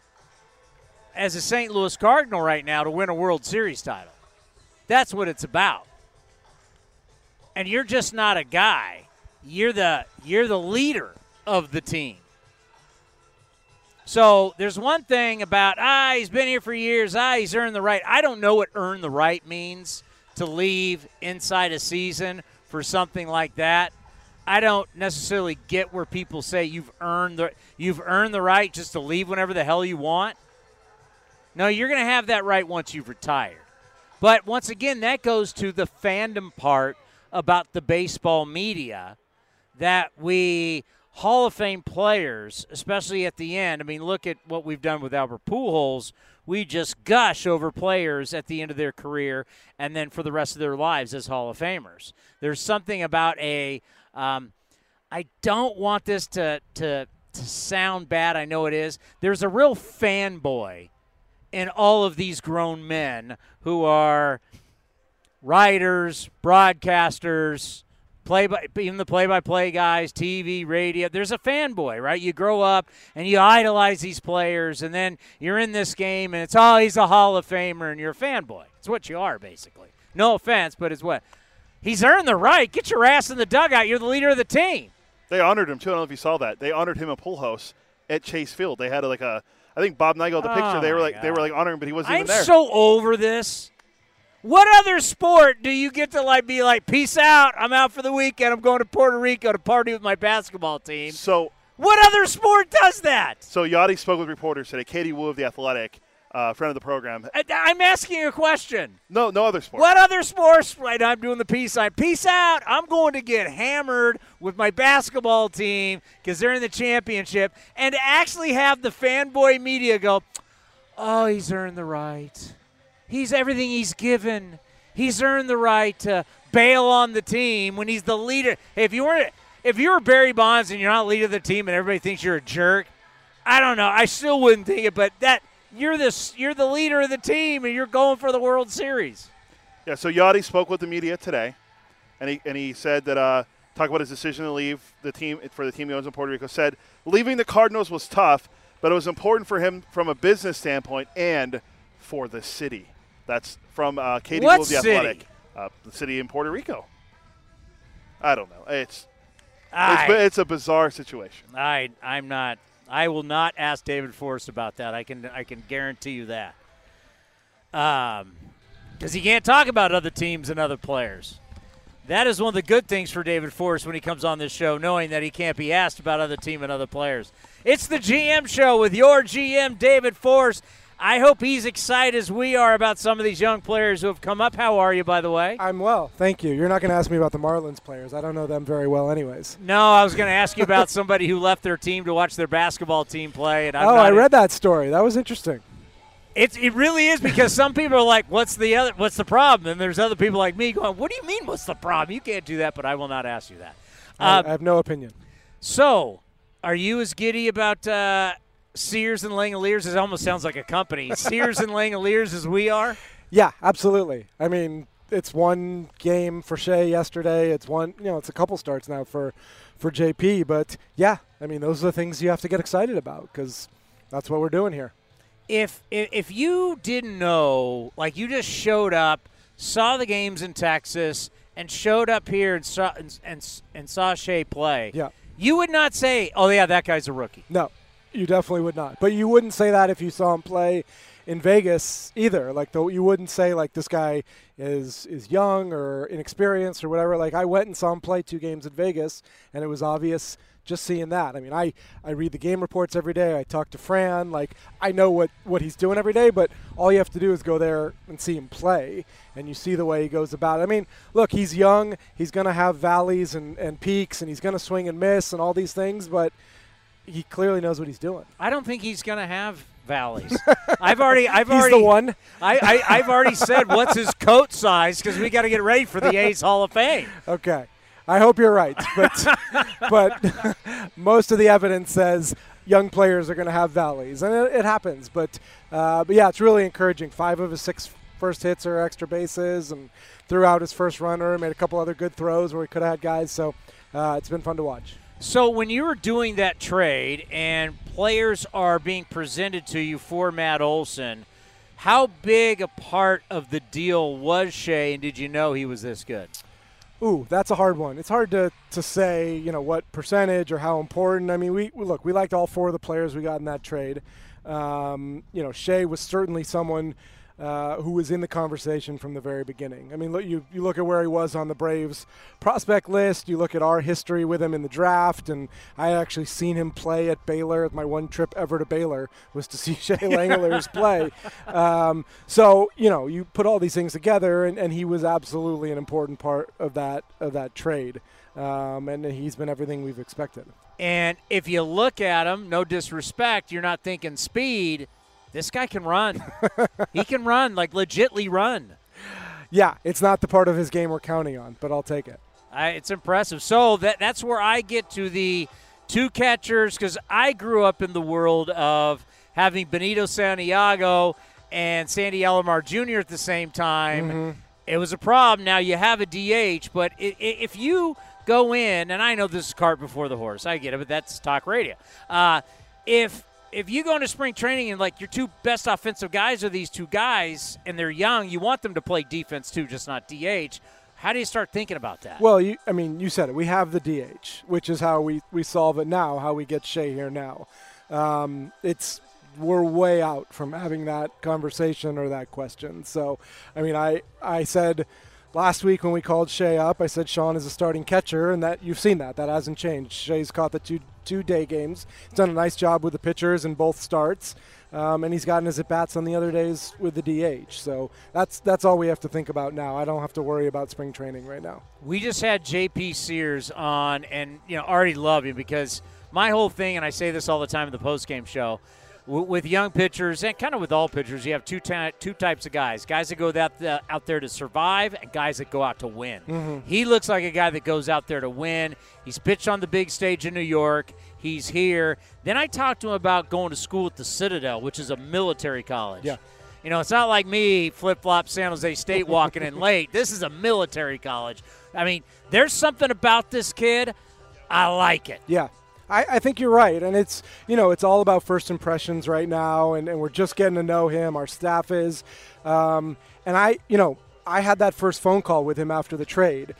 [1.14, 1.72] as a St.
[1.72, 4.11] Louis Cardinal right now to win a World Series title.
[4.86, 5.86] That's what it's about.
[7.54, 9.08] And you're just not a guy.
[9.44, 11.12] You're the you're the leader
[11.46, 12.16] of the team.
[14.04, 17.82] So there's one thing about ah he's been here for years ah he's earned the
[17.82, 18.02] right.
[18.06, 20.02] I don't know what earn the right means
[20.36, 23.92] to leave inside a season for something like that.
[24.46, 28.92] I don't necessarily get where people say you've earned the you've earned the right just
[28.92, 30.36] to leave whenever the hell you want.
[31.54, 33.61] No, you're going to have that right once you've retired.
[34.22, 36.96] But once again, that goes to the fandom part
[37.32, 39.16] about the baseball media
[39.80, 43.82] that we Hall of Fame players, especially at the end.
[43.82, 46.12] I mean, look at what we've done with Albert Pujols.
[46.46, 49.44] We just gush over players at the end of their career
[49.76, 52.12] and then for the rest of their lives as Hall of Famers.
[52.38, 53.82] There's something about a.
[54.14, 54.52] Um,
[55.10, 58.36] I don't want this to, to to sound bad.
[58.36, 59.00] I know it is.
[59.20, 60.90] There's a real fanboy
[61.52, 64.40] in all of these grown men who are
[65.42, 67.84] writers, broadcasters,
[68.24, 71.08] play by even the play-by-play guys, TV, radio.
[71.08, 72.20] There's a fanboy, right?
[72.20, 76.42] You grow up and you idolize these players, and then you're in this game, and
[76.42, 78.64] it's oh, he's a Hall of Famer, and you're a fanboy.
[78.78, 79.88] It's what you are, basically.
[80.14, 81.22] No offense, but it's what
[81.80, 82.70] he's earned the right.
[82.70, 83.88] Get your ass in the dugout.
[83.88, 84.90] You're the leader of the team.
[85.28, 85.90] They honored him too.
[85.90, 86.60] I don't know if you saw that.
[86.60, 87.72] They honored him in Pujols
[88.08, 88.78] at Chase Field.
[88.78, 89.42] They had like a.
[89.76, 90.80] I think Bob Nigel the Oh, picture.
[90.80, 92.44] They oh, were like they were like honoring, but he wasn't I'm even there.
[92.44, 93.70] so over this.
[94.42, 97.54] What other sport do you get to like be like, peace out?
[97.56, 98.52] I'm out for the weekend.
[98.52, 101.12] I'm going to Puerto Rico to party with my basketball team.
[101.12, 103.42] So what other sport does that?
[103.44, 104.82] So Yadi spoke with reporters today.
[104.84, 106.00] Katie Woo of the Athletic,
[106.34, 107.28] uh, friend of the program.
[107.34, 108.98] I, I'm asking you a question.
[109.08, 109.80] No, no other sport.
[109.80, 110.78] What other sports?
[110.78, 111.90] Right, I'm doing the peace sign.
[111.92, 112.62] Peace out.
[112.66, 117.94] I'm going to get hammered with my basketball team because they're in the championship, and
[117.94, 120.22] to actually have the fanboy media go,
[120.96, 122.54] "Oh, he's earned the right.
[123.08, 124.58] He's everything he's given.
[124.94, 128.94] He's earned the right to bail on the team when he's the leader." Hey, if
[128.94, 129.32] you weren't,
[129.64, 132.22] if you were Barry Bonds and you're not leader of the team, and everybody thinks
[132.22, 132.86] you're a jerk,
[133.44, 133.88] I don't know.
[133.88, 135.42] I still wouldn't think it, but that
[135.76, 139.28] you're the you're the leader of the team, and you're going for the World Series.
[139.86, 141.54] Yeah, so Yadi spoke with the media today,
[142.20, 143.44] and he and he said that uh,
[143.74, 146.30] talk about his decision to leave the team for the team he owns in Puerto
[146.32, 146.46] Rico.
[146.46, 148.48] Said leaving the Cardinals was tough,
[148.80, 151.60] but it was important for him from a business standpoint and
[151.98, 152.88] for the city.
[153.26, 154.90] That's from uh, Katie What the city?
[154.90, 156.86] Athletic, uh, the city in Puerto Rico.
[158.20, 158.64] I don't know.
[158.68, 159.06] It's
[159.72, 161.48] I- it's, it's a bizarre situation.
[161.54, 162.58] I I'm not.
[162.92, 164.92] I will not ask David Forst about that.
[164.92, 166.54] I can I can guarantee you that.
[167.72, 168.32] Um,
[168.98, 171.40] because he can't talk about other teams and other players.
[172.06, 174.52] That is one of the good things for David Forst when he comes on this
[174.52, 177.32] show, knowing that he can't be asked about other team and other players.
[177.64, 180.62] It's the GM show with your GM David Forst.
[181.04, 184.20] I hope he's excited as we are about some of these young players who have
[184.20, 184.54] come up.
[184.54, 185.56] How are you, by the way?
[185.58, 186.52] I'm well, thank you.
[186.52, 188.14] You're not going to ask me about the Marlins players.
[188.14, 189.58] I don't know them very well, anyways.
[189.60, 192.36] No, I was going to ask you about somebody who left their team to watch
[192.36, 193.66] their basketball team play.
[193.66, 194.90] And I'm oh, I read that story.
[194.90, 195.58] That was interesting.
[196.36, 198.92] It's it really is because some people are like, "What's the other?
[198.96, 201.46] What's the problem?" And there's other people like me going, "What do you mean?
[201.46, 202.14] What's the problem?
[202.14, 203.74] You can't do that." But I will not ask you that.
[204.20, 205.12] I, Uh, I have no opinion.
[205.58, 206.20] so,
[206.62, 208.34] are you as giddy about uh,
[208.74, 209.86] Sears and Langeliers?
[209.90, 211.12] It almost sounds like a company.
[211.16, 212.96] Sears and Langeliers as we are.
[213.30, 214.26] Yeah, absolutely.
[214.38, 217.50] I mean, it's one game for Shea yesterday.
[217.50, 219.34] It's one, you know, it's a couple starts now for
[219.78, 220.46] for JP.
[220.46, 223.68] But yeah, I mean, those are the things you have to get excited about because
[224.10, 224.92] that's what we're doing here.
[225.48, 230.54] If, if if you didn't know, like you just showed up, saw the games in
[230.54, 235.08] Texas, and showed up here and saw and and, and saw Shea play, Yeah.
[235.36, 237.70] you would not say, "Oh yeah, that guy's a rookie." No,
[238.12, 238.98] you definitely would not.
[239.00, 240.84] But you wouldn't say that if you saw him play
[241.26, 242.52] in Vegas either.
[242.52, 244.22] Like, though, you wouldn't say like this guy
[244.58, 247.16] is is young or inexperienced or whatever.
[247.16, 249.22] Like, I went and saw him play two games in Vegas,
[249.54, 251.34] and it was obvious just seeing that.
[251.34, 251.72] I mean, I
[252.04, 253.38] I read the game reports every day.
[253.38, 254.30] I talk to Fran.
[254.30, 256.30] Like, I know what what he's doing every day.
[256.30, 259.04] But all you have to do is go there and see him play,
[259.34, 260.62] and you see the way he goes about it.
[260.62, 261.96] I mean, look, he's young.
[262.14, 265.32] He's going to have valleys and, and peaks, and he's going to swing and miss
[265.32, 266.32] and all these things, but
[267.06, 268.24] he clearly knows what he's doing.
[268.38, 270.36] I don't think he's going to have valleys.
[270.80, 272.16] I've already, I've He's the already, one.
[272.40, 275.84] I, I, I've already said what's his coat size because we got to get ready
[275.84, 277.08] for the A's Hall of Fame.
[277.26, 277.66] Okay.
[278.06, 279.26] I hope you're right, but
[279.90, 280.34] but
[280.96, 282.34] most of the evidence says
[282.66, 285.08] young players are going to have valleys, and it, it happens.
[285.08, 285.38] But
[285.70, 287.10] uh, but yeah, it's really encouraging.
[287.10, 289.88] Five of his six first hits are extra bases, and
[290.28, 292.90] threw out his first runner, made a couple other good throws where he could have
[292.92, 293.30] had guys.
[293.30, 293.54] So
[293.94, 294.96] uh, it's been fun to watch.
[295.22, 300.32] So when you were doing that trade and players are being presented to you for
[300.32, 301.26] Matt Olson,
[301.76, 305.80] how big a part of the deal was Shea, and did you know he was
[305.80, 306.28] this good?
[307.00, 307.98] Ooh, that's a hard one.
[307.98, 311.30] It's hard to, to say, you know, what percentage or how important.
[311.30, 313.62] I mean, we, look, we liked all four of the players we got in that
[313.62, 314.02] trade.
[314.44, 316.96] Um, you know, Shea was certainly someone
[317.42, 319.90] uh, who was in the conversation from the very beginning.
[319.92, 322.06] I mean, look, you, you look at where he was on the Braves
[322.38, 326.26] prospect list, you look at our history with him in the draft, and I actually
[326.26, 327.68] seen him play at Baylor.
[327.72, 331.10] My one trip ever to Baylor was to see Shea Langeliers play.
[331.46, 335.72] Um, so, you know, you put all these things together, and, and he was absolutely
[335.72, 338.00] an important part of that, of that trade.
[338.36, 340.46] Um, and he's been everything we've expected.
[340.78, 344.88] And if you look at him, no disrespect, you're not thinking speed.
[345.32, 346.22] This guy can run.
[346.92, 348.76] he can run, like legitly run.
[349.50, 352.20] Yeah, it's not the part of his game we're counting on, but I'll take it.
[352.52, 353.42] I, it's impressive.
[353.42, 355.48] So that that's where I get to the
[355.88, 361.16] two catchers because I grew up in the world of having Benito Santiago
[361.50, 362.98] and Sandy Alomar Jr.
[362.98, 364.08] at the same time.
[364.08, 364.38] Mm-hmm.
[364.66, 365.44] It was a problem.
[365.44, 369.26] Now you have a DH, but i i if you go in, and I know
[369.26, 371.74] this is cart before the horse, I get it, but that's talk radio.
[372.08, 372.42] Uh,
[372.86, 376.48] if if you go into spring training and like your two best offensive guys are
[376.48, 380.08] these two guys and they're young, you want them to play defense too, just not
[380.08, 380.58] DH.
[380.96, 382.20] How do you start thinking about that?
[382.20, 383.34] Well, you, I mean, you said it.
[383.34, 386.64] We have the DH, which is how we, we solve it now, how we get
[386.64, 387.48] Shea here now.
[387.90, 389.00] Um, it's
[389.38, 392.84] we're way out from having that conversation or that question.
[392.84, 393.18] So,
[393.56, 394.86] I mean, I I said
[395.34, 398.42] last week when we called Shea up, I said Sean is a starting catcher, and
[398.42, 399.16] that you've seen that.
[399.16, 399.92] That hasn't changed.
[399.92, 401.86] Shea's caught the two two day games.
[402.08, 404.34] He's done a nice job with the pitchers in both starts,
[404.72, 407.52] um, and he's gotten his at bats on the other days with the DH.
[407.52, 409.76] So that's that's all we have to think about now.
[409.76, 411.62] I don't have to worry about spring training right now.
[411.84, 416.50] We just had JP Sears on, and you know, already love him because my whole
[416.50, 418.60] thing, and I say this all the time in the post game show
[419.06, 422.52] with young pitchers and kind of with all pitchers, you have two two types of
[422.52, 425.80] guys: guys that go that uh, out there to survive, and guys that go out
[425.80, 426.22] to win.
[426.28, 426.68] Mm-hmm.
[426.68, 428.76] He looks like a guy that goes out there to win.
[429.04, 430.92] He's pitched on the big stage in New York.
[431.18, 431.98] He's here.
[432.24, 434.96] Then I talked to him about going to school at the Citadel, which is a
[434.96, 436.04] military college.
[436.04, 436.16] Yeah.
[436.62, 439.90] You know, it's not like me flip flop San Jose State walking in late.
[439.92, 441.42] This is a military college.
[441.74, 443.94] I mean, there's something about this kid.
[444.48, 445.20] I like it.
[445.26, 445.48] Yeah.
[445.92, 446.82] I, I, think you're right.
[446.82, 449.74] And it's, you know, it's all about first impressions right now.
[449.74, 451.16] And, and we're just getting to know him.
[451.16, 452.02] Our staff is.
[452.46, 456.06] Um, and I, you know, I had that first phone call with him after the
[456.06, 456.54] trade.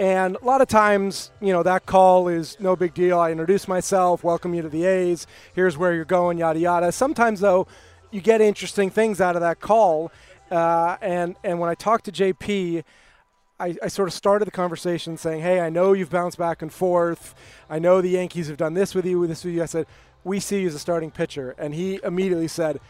[0.00, 3.20] And a lot of times, you know, that call is no big deal.
[3.20, 6.90] I introduce myself, welcome you to the A's, here's where you're going, yada, yada.
[6.90, 7.68] Sometimes, though,
[8.10, 10.10] you get interesting things out of that call.
[10.50, 12.82] Uh, and, and when I talked to JP,
[13.62, 16.72] I, I, sort of started the conversation saying, "Hey, I know you've bounced back and
[16.72, 17.34] forth.
[17.70, 19.86] I know the Yankees have done this with you, this with you." I said,
[20.24, 22.80] "We see you as a starting pitcher," and he immediately said,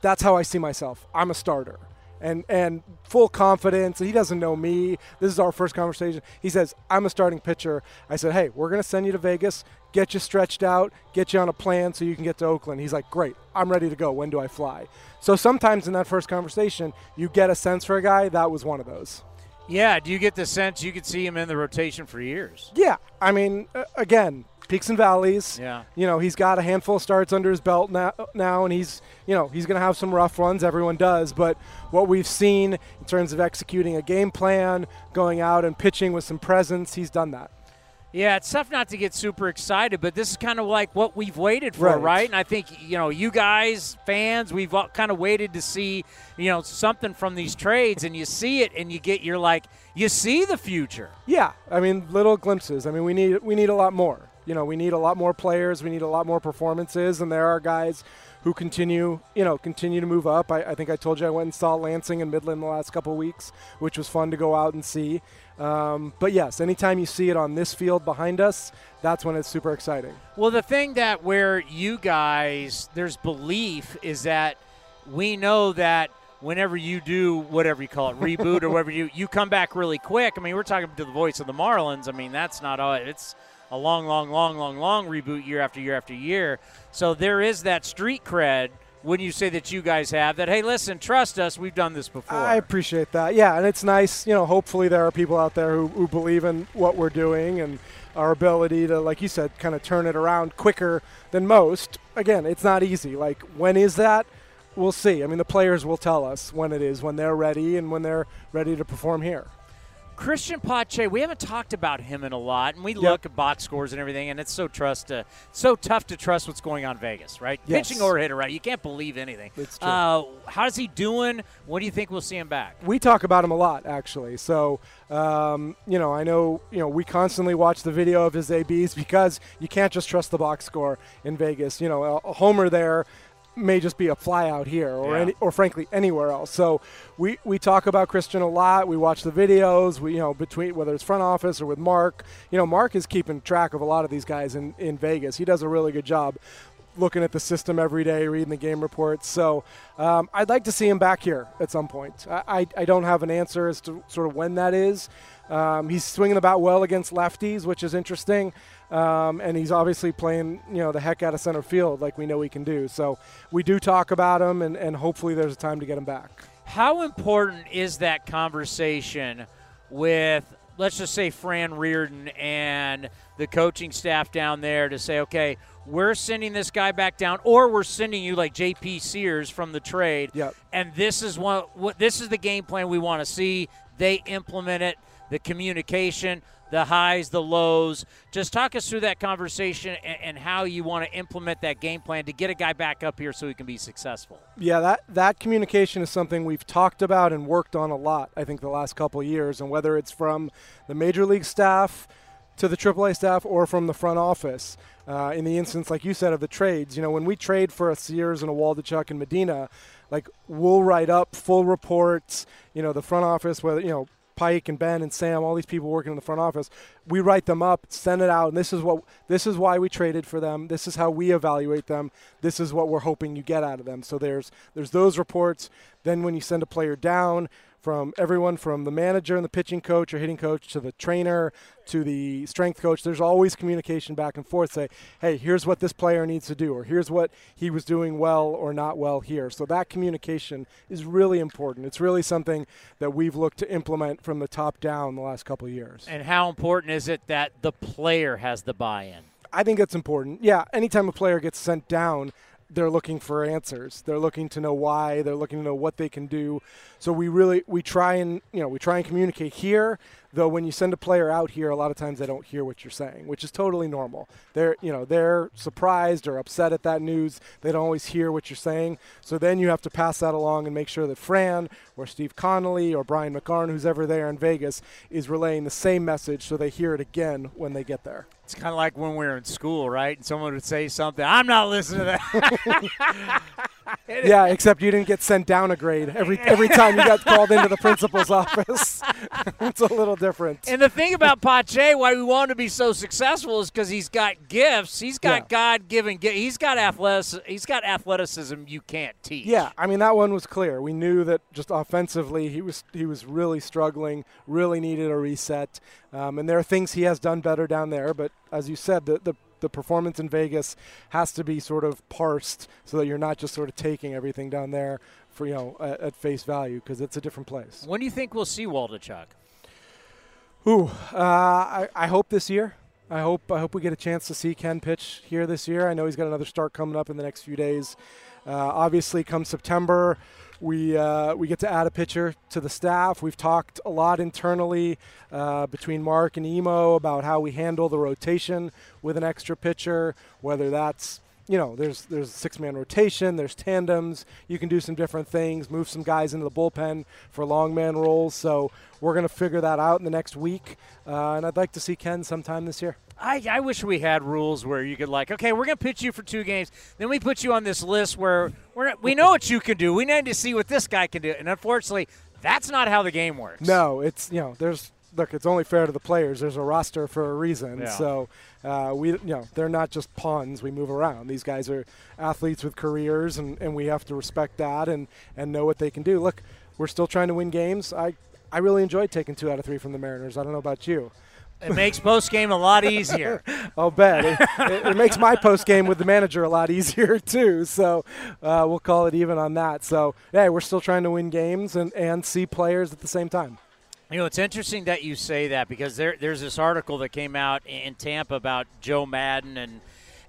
[0.00, 1.06] "That's how I see myself.
[1.14, 1.78] I'm a starter."
[2.20, 4.00] And and full confidence.
[4.00, 4.98] He doesn't know me.
[5.20, 6.22] This is our first conversation.
[6.42, 9.18] He says, "I'm a starting pitcher." I said, "Hey, we're going to send you to
[9.18, 9.62] Vegas,
[9.92, 12.80] get you stretched out, get you on a plan so you can get to Oakland."
[12.80, 13.36] He's like, "Great.
[13.54, 14.10] I'm ready to go.
[14.10, 14.88] When do I fly?"
[15.20, 18.28] So sometimes in that first conversation, you get a sense for a guy.
[18.28, 19.22] That was one of those.
[19.68, 22.70] Yeah, do you get the sense you could see him in the rotation for years?
[22.74, 25.58] Yeah, I mean, uh, again, peaks and valleys.
[25.60, 25.84] Yeah.
[25.94, 29.02] You know, he's got a handful of starts under his belt now, now and he's,
[29.26, 30.62] you know, he's going to have some rough runs.
[30.64, 31.32] Everyone does.
[31.32, 31.56] But
[31.90, 36.24] what we've seen in terms of executing a game plan, going out and pitching with
[36.24, 37.50] some presence, he's done that.
[38.12, 41.16] Yeah, it's tough not to get super excited, but this is kind of like what
[41.16, 42.00] we've waited for, right?
[42.00, 42.26] right?
[42.26, 46.04] And I think you know, you guys, fans, we've kind of waited to see,
[46.36, 49.66] you know, something from these trades, and you see it, and you get, you're like,
[49.94, 51.10] you see the future.
[51.26, 52.86] Yeah, I mean, little glimpses.
[52.86, 54.30] I mean, we need we need a lot more.
[54.46, 55.82] You know, we need a lot more players.
[55.82, 58.04] We need a lot more performances, and there are guys
[58.44, 60.52] who continue, you know, continue to move up.
[60.52, 62.92] I, I think I told you I went and saw Lansing and Midland the last
[62.92, 63.50] couple of weeks,
[63.80, 65.20] which was fun to go out and see.
[65.58, 69.48] Um, but yes, anytime you see it on this field behind us, that's when it's
[69.48, 70.14] super exciting.
[70.36, 74.58] Well, the thing that where you guys there's belief is that
[75.10, 79.26] we know that whenever you do whatever you call it reboot or whatever you you
[79.28, 80.34] come back really quick.
[80.36, 82.08] I mean, we're talking to the voice of the Marlins.
[82.08, 82.94] I mean, that's not all.
[82.94, 83.34] It's
[83.70, 86.58] a long, long, long, long, long reboot year after year after year.
[86.92, 88.70] So there is that street cred
[89.06, 92.08] when you say that you guys have that hey listen trust us we've done this
[92.08, 92.36] before.
[92.36, 93.36] I appreciate that.
[93.36, 96.42] Yeah and it's nice you know hopefully there are people out there who, who believe
[96.44, 97.78] in what we're doing and
[98.16, 101.98] our ability to like you said kind of turn it around quicker than most.
[102.16, 103.14] Again it's not easy.
[103.14, 104.26] Like when is that?
[104.74, 105.22] We'll see.
[105.22, 108.02] I mean the players will tell us when it is when they're ready and when
[108.02, 109.46] they're ready to perform here
[110.16, 113.64] Cristian Pache, we haven't talked about him in a lot, and we look at box
[113.64, 116.96] scores and everything, and it's so trust to, so tough to trust what's going on
[116.96, 117.60] in Vegas, right?
[117.66, 117.88] Yes.
[117.88, 118.50] Pitching or hitter, right?
[118.50, 119.50] You can't believe anything.
[119.56, 119.88] It's true.
[119.88, 121.42] Uh, how's he doing?
[121.66, 122.76] What do you think we'll see him back?
[122.84, 124.78] we talk about him a lot actually so
[125.10, 128.94] um, you know i know you know we constantly watch the video of his abs
[129.04, 132.68] because you can't just trust the box score in vegas you know a, a homer
[132.68, 133.04] there
[133.56, 135.22] may just be a fly out here or Yeah.
[135.22, 136.80] any, or frankly anywhere else so
[137.16, 140.74] we, we talk about christian a lot we watch the videos we you know between
[140.74, 143.84] whether it's front office or with mark you know mark is keeping track of a
[143.84, 146.36] lot of these guys in, in vegas he does a really good job
[146.98, 149.28] looking at the system every day, reading the game reports.
[149.28, 149.64] So
[149.98, 152.26] um, I'd like to see him back here at some point.
[152.26, 155.10] I, I, I don't have an answer as to sort of when that is.
[155.48, 158.52] Um, he's swinging about well against lefties, which is interesting.
[158.90, 162.26] Um, and he's obviously playing, you know, the heck out of center field like we
[162.26, 162.88] know he can do.
[162.88, 163.18] So
[163.50, 166.42] we do talk about him, and, and hopefully there's a time to get him back.
[166.64, 169.46] How important is that conversation
[169.90, 170.44] with,
[170.78, 176.14] let's just say, Fran Riordan and the coaching staff down there to say, okay, we're
[176.14, 178.98] sending this guy back down, or we're sending you like J.P.
[178.98, 180.54] Sears from the trade, Yep.
[180.72, 183.68] and this is what, what this is the game plan we want to see.
[183.98, 184.98] They implement it,
[185.30, 188.04] the communication, the highs, the lows.
[188.32, 192.00] Just talk us through that conversation and, and how you want to implement that game
[192.00, 194.38] plan to get a guy back up here so he can be successful.
[194.58, 198.44] Yeah, that, that communication is something we've talked about and worked on a lot, I
[198.44, 199.60] think, the last couple years.
[199.60, 200.50] And whether it's from
[200.88, 202.08] the major league staff
[202.56, 206.14] to the AAA staff or from the front office, uh, in the instance, like you
[206.14, 209.10] said, of the trades, you know, when we trade for a Sears and a Waldichuk
[209.10, 209.68] and Medina,
[210.10, 214.68] like we'll write up full reports, you know, the front office, whether, you know, Pike
[214.68, 216.70] and Ben and Sam, all these people working in the front office,
[217.06, 219.88] we write them up, send it out, and this is what this is why we
[219.88, 220.68] traded for them.
[220.68, 222.10] This is how we evaluate them.
[222.42, 224.02] This is what we're hoping you get out of them.
[224.02, 225.70] So there's there's those reports.
[226.04, 227.48] Then when you send a player down,
[227.86, 231.52] from everyone from the manager and the pitching coach or hitting coach to the trainer
[231.86, 233.02] to the strength coach.
[233.02, 234.72] There's always communication back and forth.
[234.72, 234.88] Say,
[235.20, 238.46] hey, here's what this player needs to do, or here's what he was doing well
[238.46, 239.50] or not well here.
[239.50, 241.86] So that communication is really important.
[241.86, 242.66] It's really something
[242.98, 246.06] that we've looked to implement from the top down the last couple of years.
[246.08, 249.24] And how important is it that the player has the buy-in?
[249.52, 250.42] I think it's important.
[250.42, 252.32] Yeah, anytime a player gets sent down,
[252.70, 254.02] they're looking for answers.
[254.02, 255.22] They're looking to know why.
[255.22, 256.60] They're looking to know what they can do.
[256.98, 259.98] So we really we try and you know we try and communicate here.
[260.36, 262.62] Though when you send a player out here, a lot of times they don't hear
[262.62, 264.28] what you're saying, which is totally normal.
[264.52, 267.40] They're you know they're surprised or upset at that news.
[267.62, 268.98] They don't always hear what you're saying.
[269.22, 272.36] So then you have to pass that along and make sure that Fran or Steve
[272.36, 276.58] Connelly or Brian McArn, who's ever there in Vegas, is relaying the same message so
[276.58, 278.26] they hear it again when they get there.
[278.44, 280.18] It's kind of like when we were in school, right?
[280.18, 283.70] And someone would say something, I'm not listening to that.
[284.08, 287.50] yeah, except you didn't get sent down a grade every every time you got called
[287.50, 289.00] into the principal's office.
[289.60, 290.68] it's a little different.
[290.68, 293.88] And the thing about Pache, why we want him to be so successful, is because
[293.88, 295.00] he's got gifts.
[295.00, 295.46] He's got Yeah.
[295.78, 296.18] God-given.
[296.20, 297.42] gi- He's got athleticism.
[297.46, 299.46] He's got athleticism you can't teach.
[299.46, 300.80] Yeah, I mean that one was clear.
[300.80, 305.80] We knew that just offensively he was he was really struggling, really needed a reset.
[306.12, 309.06] Um, and there are things he has done better down there, but as you said,
[309.06, 310.76] the, the the performance in Vegas
[311.10, 314.50] has to be sort of parsed so that you're not just sort of taking everything
[314.50, 315.00] down there
[315.30, 317.84] for you know at, at face value because it's a different place.
[317.86, 319.26] When do you think we'll see Waldichuk?
[320.66, 322.74] Ooh, uh, I, I hope this year.
[323.08, 325.88] I hope I hope we get a chance to see Ken pitch here this year.
[325.88, 327.96] I know he's got another start coming up in the next few days.
[328.44, 330.18] Uh, obviously, come September,
[330.60, 333.22] we uh, we get to add a pitcher to the staff.
[333.22, 334.98] We've talked a lot internally
[335.30, 340.14] uh, between Mark and Emo about how we handle the rotation with an extra pitcher,
[340.40, 344.26] whether that's you know, there's there's six man rotation, there's tandems.
[344.48, 347.96] You can do some different things, move some guys into the bullpen for long man
[347.96, 348.34] roles.
[348.34, 350.76] So we're going to figure that out in the next week,
[351.06, 352.96] uh, and I'd like to see Ken sometime this year.
[353.18, 356.12] I, I wish we had rules where you could like, okay, we're gonna pitch you
[356.12, 359.48] for two games, then we put you on this list where we're we know what
[359.48, 359.94] you can do.
[359.94, 362.08] We need to see what this guy can do, and unfortunately,
[362.42, 363.62] that's not how the game works.
[363.62, 366.40] No, it's you know, there's look, it's only fair to the players.
[366.40, 367.78] There's a roster for a reason.
[367.78, 367.90] Yeah.
[367.90, 368.28] So
[368.62, 370.62] uh, we, you know, they're not just pawns.
[370.62, 371.28] We move around.
[371.28, 371.86] These guys are
[372.18, 375.90] athletes with careers, and, and we have to respect that and and know what they
[375.90, 376.20] can do.
[376.20, 376.42] Look,
[376.78, 377.92] we're still trying to win games.
[377.92, 378.14] I
[378.52, 380.36] I really enjoyed taking two out of three from the Mariners.
[380.36, 381.10] I don't know about you.
[381.62, 383.42] It makes post game a lot easier.
[383.78, 387.18] I'll bet it, it, it makes my post game with the manager a lot easier
[387.24, 387.64] too.
[387.64, 388.04] So
[388.42, 389.84] uh, we'll call it even on that.
[389.84, 393.28] So hey, we're still trying to win games and, and see players at the same
[393.28, 393.58] time.
[394.10, 397.34] You know, it's interesting that you say that because there, there's this article that came
[397.34, 399.80] out in Tampa about Joe Maddon, and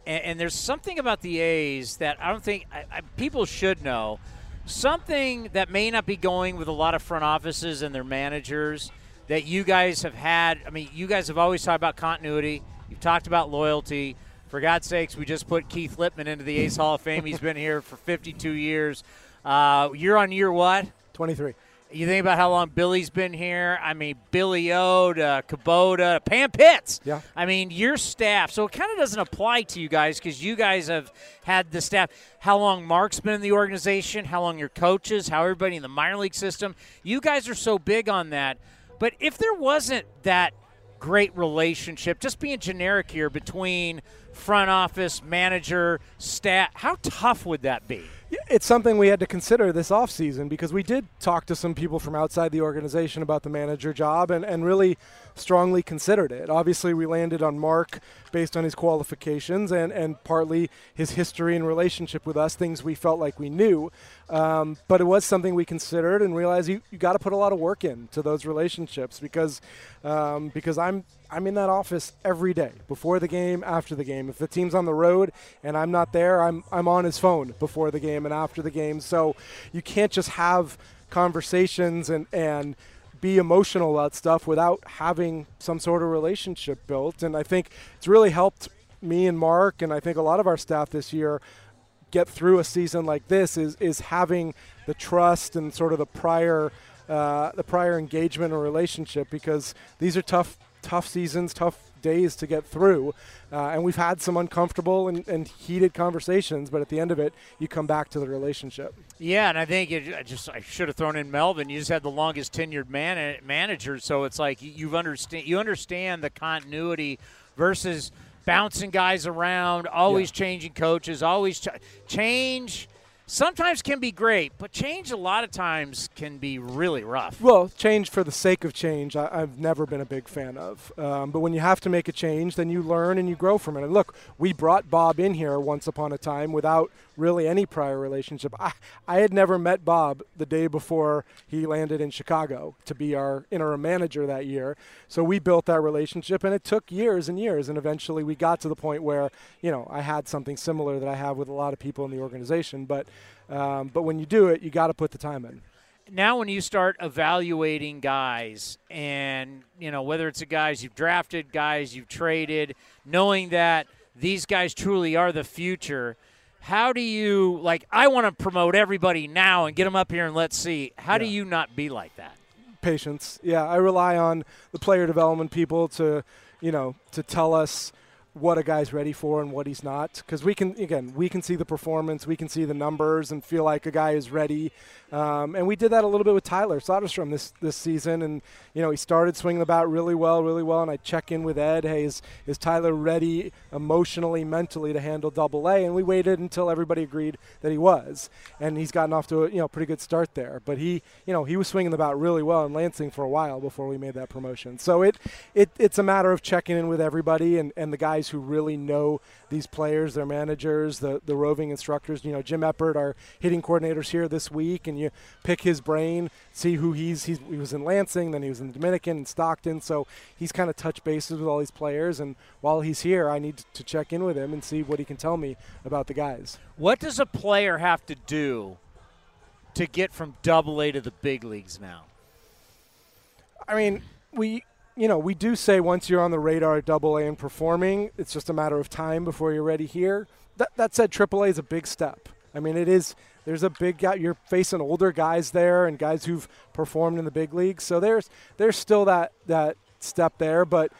[0.08, 3.84] and, and there's something about the A's that I don't think I, I, people should
[3.84, 4.20] know.
[4.66, 8.92] Something that may not be going with a lot of front offices and their managers.
[9.28, 10.60] That you guys have had.
[10.66, 12.62] I mean, you guys have always talked about continuity.
[12.90, 14.16] You've talked about loyalty.
[14.48, 17.26] For God's sakes, we just put Keith Lippman into the A's Hall of Fame.
[17.26, 19.04] He's been here for 52 years.
[19.44, 20.88] Uh, you're on year what?
[21.14, 21.54] 23.
[21.92, 23.80] You think about how long Billy's been here.
[23.82, 27.00] I mean, Billy O to Kubota, Pam Pitts.
[27.06, 27.22] Yeah.
[27.36, 28.52] I mean, your staff.
[28.52, 31.12] So it kind of doesn't apply to you guys because you guys have
[31.44, 32.10] had the staff.
[32.40, 35.88] How long Mark's been in the organization, how long your coaches, how everybody in the
[35.88, 36.76] minor league system.
[37.04, 38.58] You guys are so big on that.
[39.00, 40.54] But if there wasn't that
[41.00, 44.02] great relationship, just being generic here, between
[44.34, 48.04] front office, manager, staff, how tough would that be?
[48.50, 51.98] It's something we had to consider this offseason because we did talk to some people
[51.98, 54.98] from outside the organization about the manager job and, and really
[55.36, 56.50] strongly considered it.
[56.50, 58.00] Obviously, we landed on Mark
[58.32, 62.96] based on his qualifications and, and partly his history and relationship with us, things we
[62.96, 63.92] felt like we knew.
[64.30, 67.38] Um, but it was something we considered and realized you, you got to put a
[67.38, 69.62] lot of work into those relationships because
[70.04, 74.30] um, because I'm I'm in that office every day, before the game, after the game.
[74.30, 75.32] If the team's on the road
[75.64, 78.72] and I'm not there, I'm I'm on his phone before the game and after the
[78.72, 79.00] game.
[79.02, 79.36] So
[79.72, 80.78] you can't just have
[81.10, 82.76] conversations and and
[83.20, 87.24] be emotional about stuff without having some sort of relationship built.
[87.24, 88.70] And I think it's really helped
[89.02, 91.42] me and Mark, and I think a lot of our staff this year
[92.12, 94.54] get through a season like this is is having
[94.86, 96.72] the trust and sort of the prior
[97.10, 100.58] uh, the prior engagement or relationship because these are tough
[100.88, 103.14] tough seasons, tough days to get through.
[103.52, 107.20] Uh, and we've had some uncomfortable and, and, heated conversations, but at the end of
[107.20, 108.96] it, you come back to the relationship.
[109.20, 111.70] Yeah, and I think it, I just I should have thrown in Melvin.
[111.70, 116.24] You just had the longest tenured man, manager, so it's like you've understand you understand
[116.24, 117.20] the continuity
[117.58, 118.12] versus
[118.46, 120.36] bouncing guys around, always yeah.
[120.36, 121.68] changing coaches, always ch-
[122.08, 122.88] change
[123.28, 127.40] sometimes can be great, but change a lot of times can be really rough.
[127.40, 130.92] Well, change for the sake of change, I, have never been a big fan of.
[130.98, 133.58] Um, but when you have to make a change, then you learn and you grow
[133.58, 133.84] from it.
[133.84, 138.00] And look, we brought Bob in here once upon a time without really any prior
[138.00, 138.54] relationship.
[138.60, 138.72] I,
[139.08, 143.46] I had never met Bob the day before he landed in Chicago to be our
[143.52, 144.78] interim manager that year.
[145.08, 147.68] So we built that relationship, and it took years and years.
[147.68, 151.10] And eventually we got to the point where, you know, I had something similar that
[151.10, 152.86] I have with a lot of people in the organization.
[152.86, 153.08] But,
[153.50, 155.62] um, but when you do it, you got to put the time in.
[156.12, 161.52] Now when you start evaluating guys and you know whether it's the guys you've drafted
[161.52, 162.76] guys you've traded
[163.06, 166.16] knowing that these guys truly are the future
[166.62, 170.26] how do you like i want to promote everybody now and get them up here
[170.26, 170.94] and let's see.
[170.98, 171.20] How yeah.
[171.20, 172.38] do you not be like that?
[172.82, 173.38] Patience.
[173.44, 176.24] Yeah i rely on the player development people to
[176.62, 177.92] you know to tell us
[178.40, 180.24] what a guy's ready for and what he's not.
[180.26, 183.44] Because we can again we can see the performance we can see the numbers and
[183.44, 184.72] feel like a guy is ready.
[185.12, 188.22] Um, and we did that a little bit with Tyler Soderstrom this this season.
[188.22, 188.42] And
[188.74, 190.82] you know he started swinging the bat really well really well.
[190.82, 195.32] And I check in with Ed hey is, is Tyler ready emotionally mentally to handle
[195.32, 195.86] double A?
[195.86, 198.30] And we waited until everybody agreed that he was.
[198.60, 200.62] And he's gotten off to a you know pretty good start there.
[200.64, 203.30] But he you know he was swinging the bat really well in Lansing for a
[203.30, 204.78] while before we made that promotion.
[204.80, 205.18] So it,
[205.54, 208.40] it it's a matter of checking in with everybody and, and the guys guys who
[208.40, 212.24] really know these players, their managers, the, the roving instructors.
[212.26, 215.12] You know, Jim Eppard, our hitting coordinator's here this week, and you
[215.44, 218.68] pick his brain, see who he's, he's he was in Lansing, then he was in
[218.68, 220.06] the Dominican and Stockton, so
[220.36, 222.20] he's kind of touched bases with all these players.
[222.20, 225.06] And while he's here, I need to check in with him and see what he
[225.06, 225.56] can tell me
[225.86, 226.60] about the guys.
[226.78, 228.78] What does a player have to do
[229.74, 232.04] to get from Double A to the big leagues now?
[233.68, 234.02] I mean,
[234.32, 234.64] we
[234.98, 238.10] you know, we do say once you're on the radar at Double A and performing,
[238.18, 240.28] it's just a matter of time before you're ready here.
[240.58, 242.30] That, that said, Triple A is a big step.
[242.56, 243.16] I mean, it is.
[243.46, 244.16] There's a big guy.
[244.16, 247.84] You're facing older guys there and guys who've performed in the big leagues.
[247.84, 250.66] So there's there's still that that step there.
[250.66, 250.92] But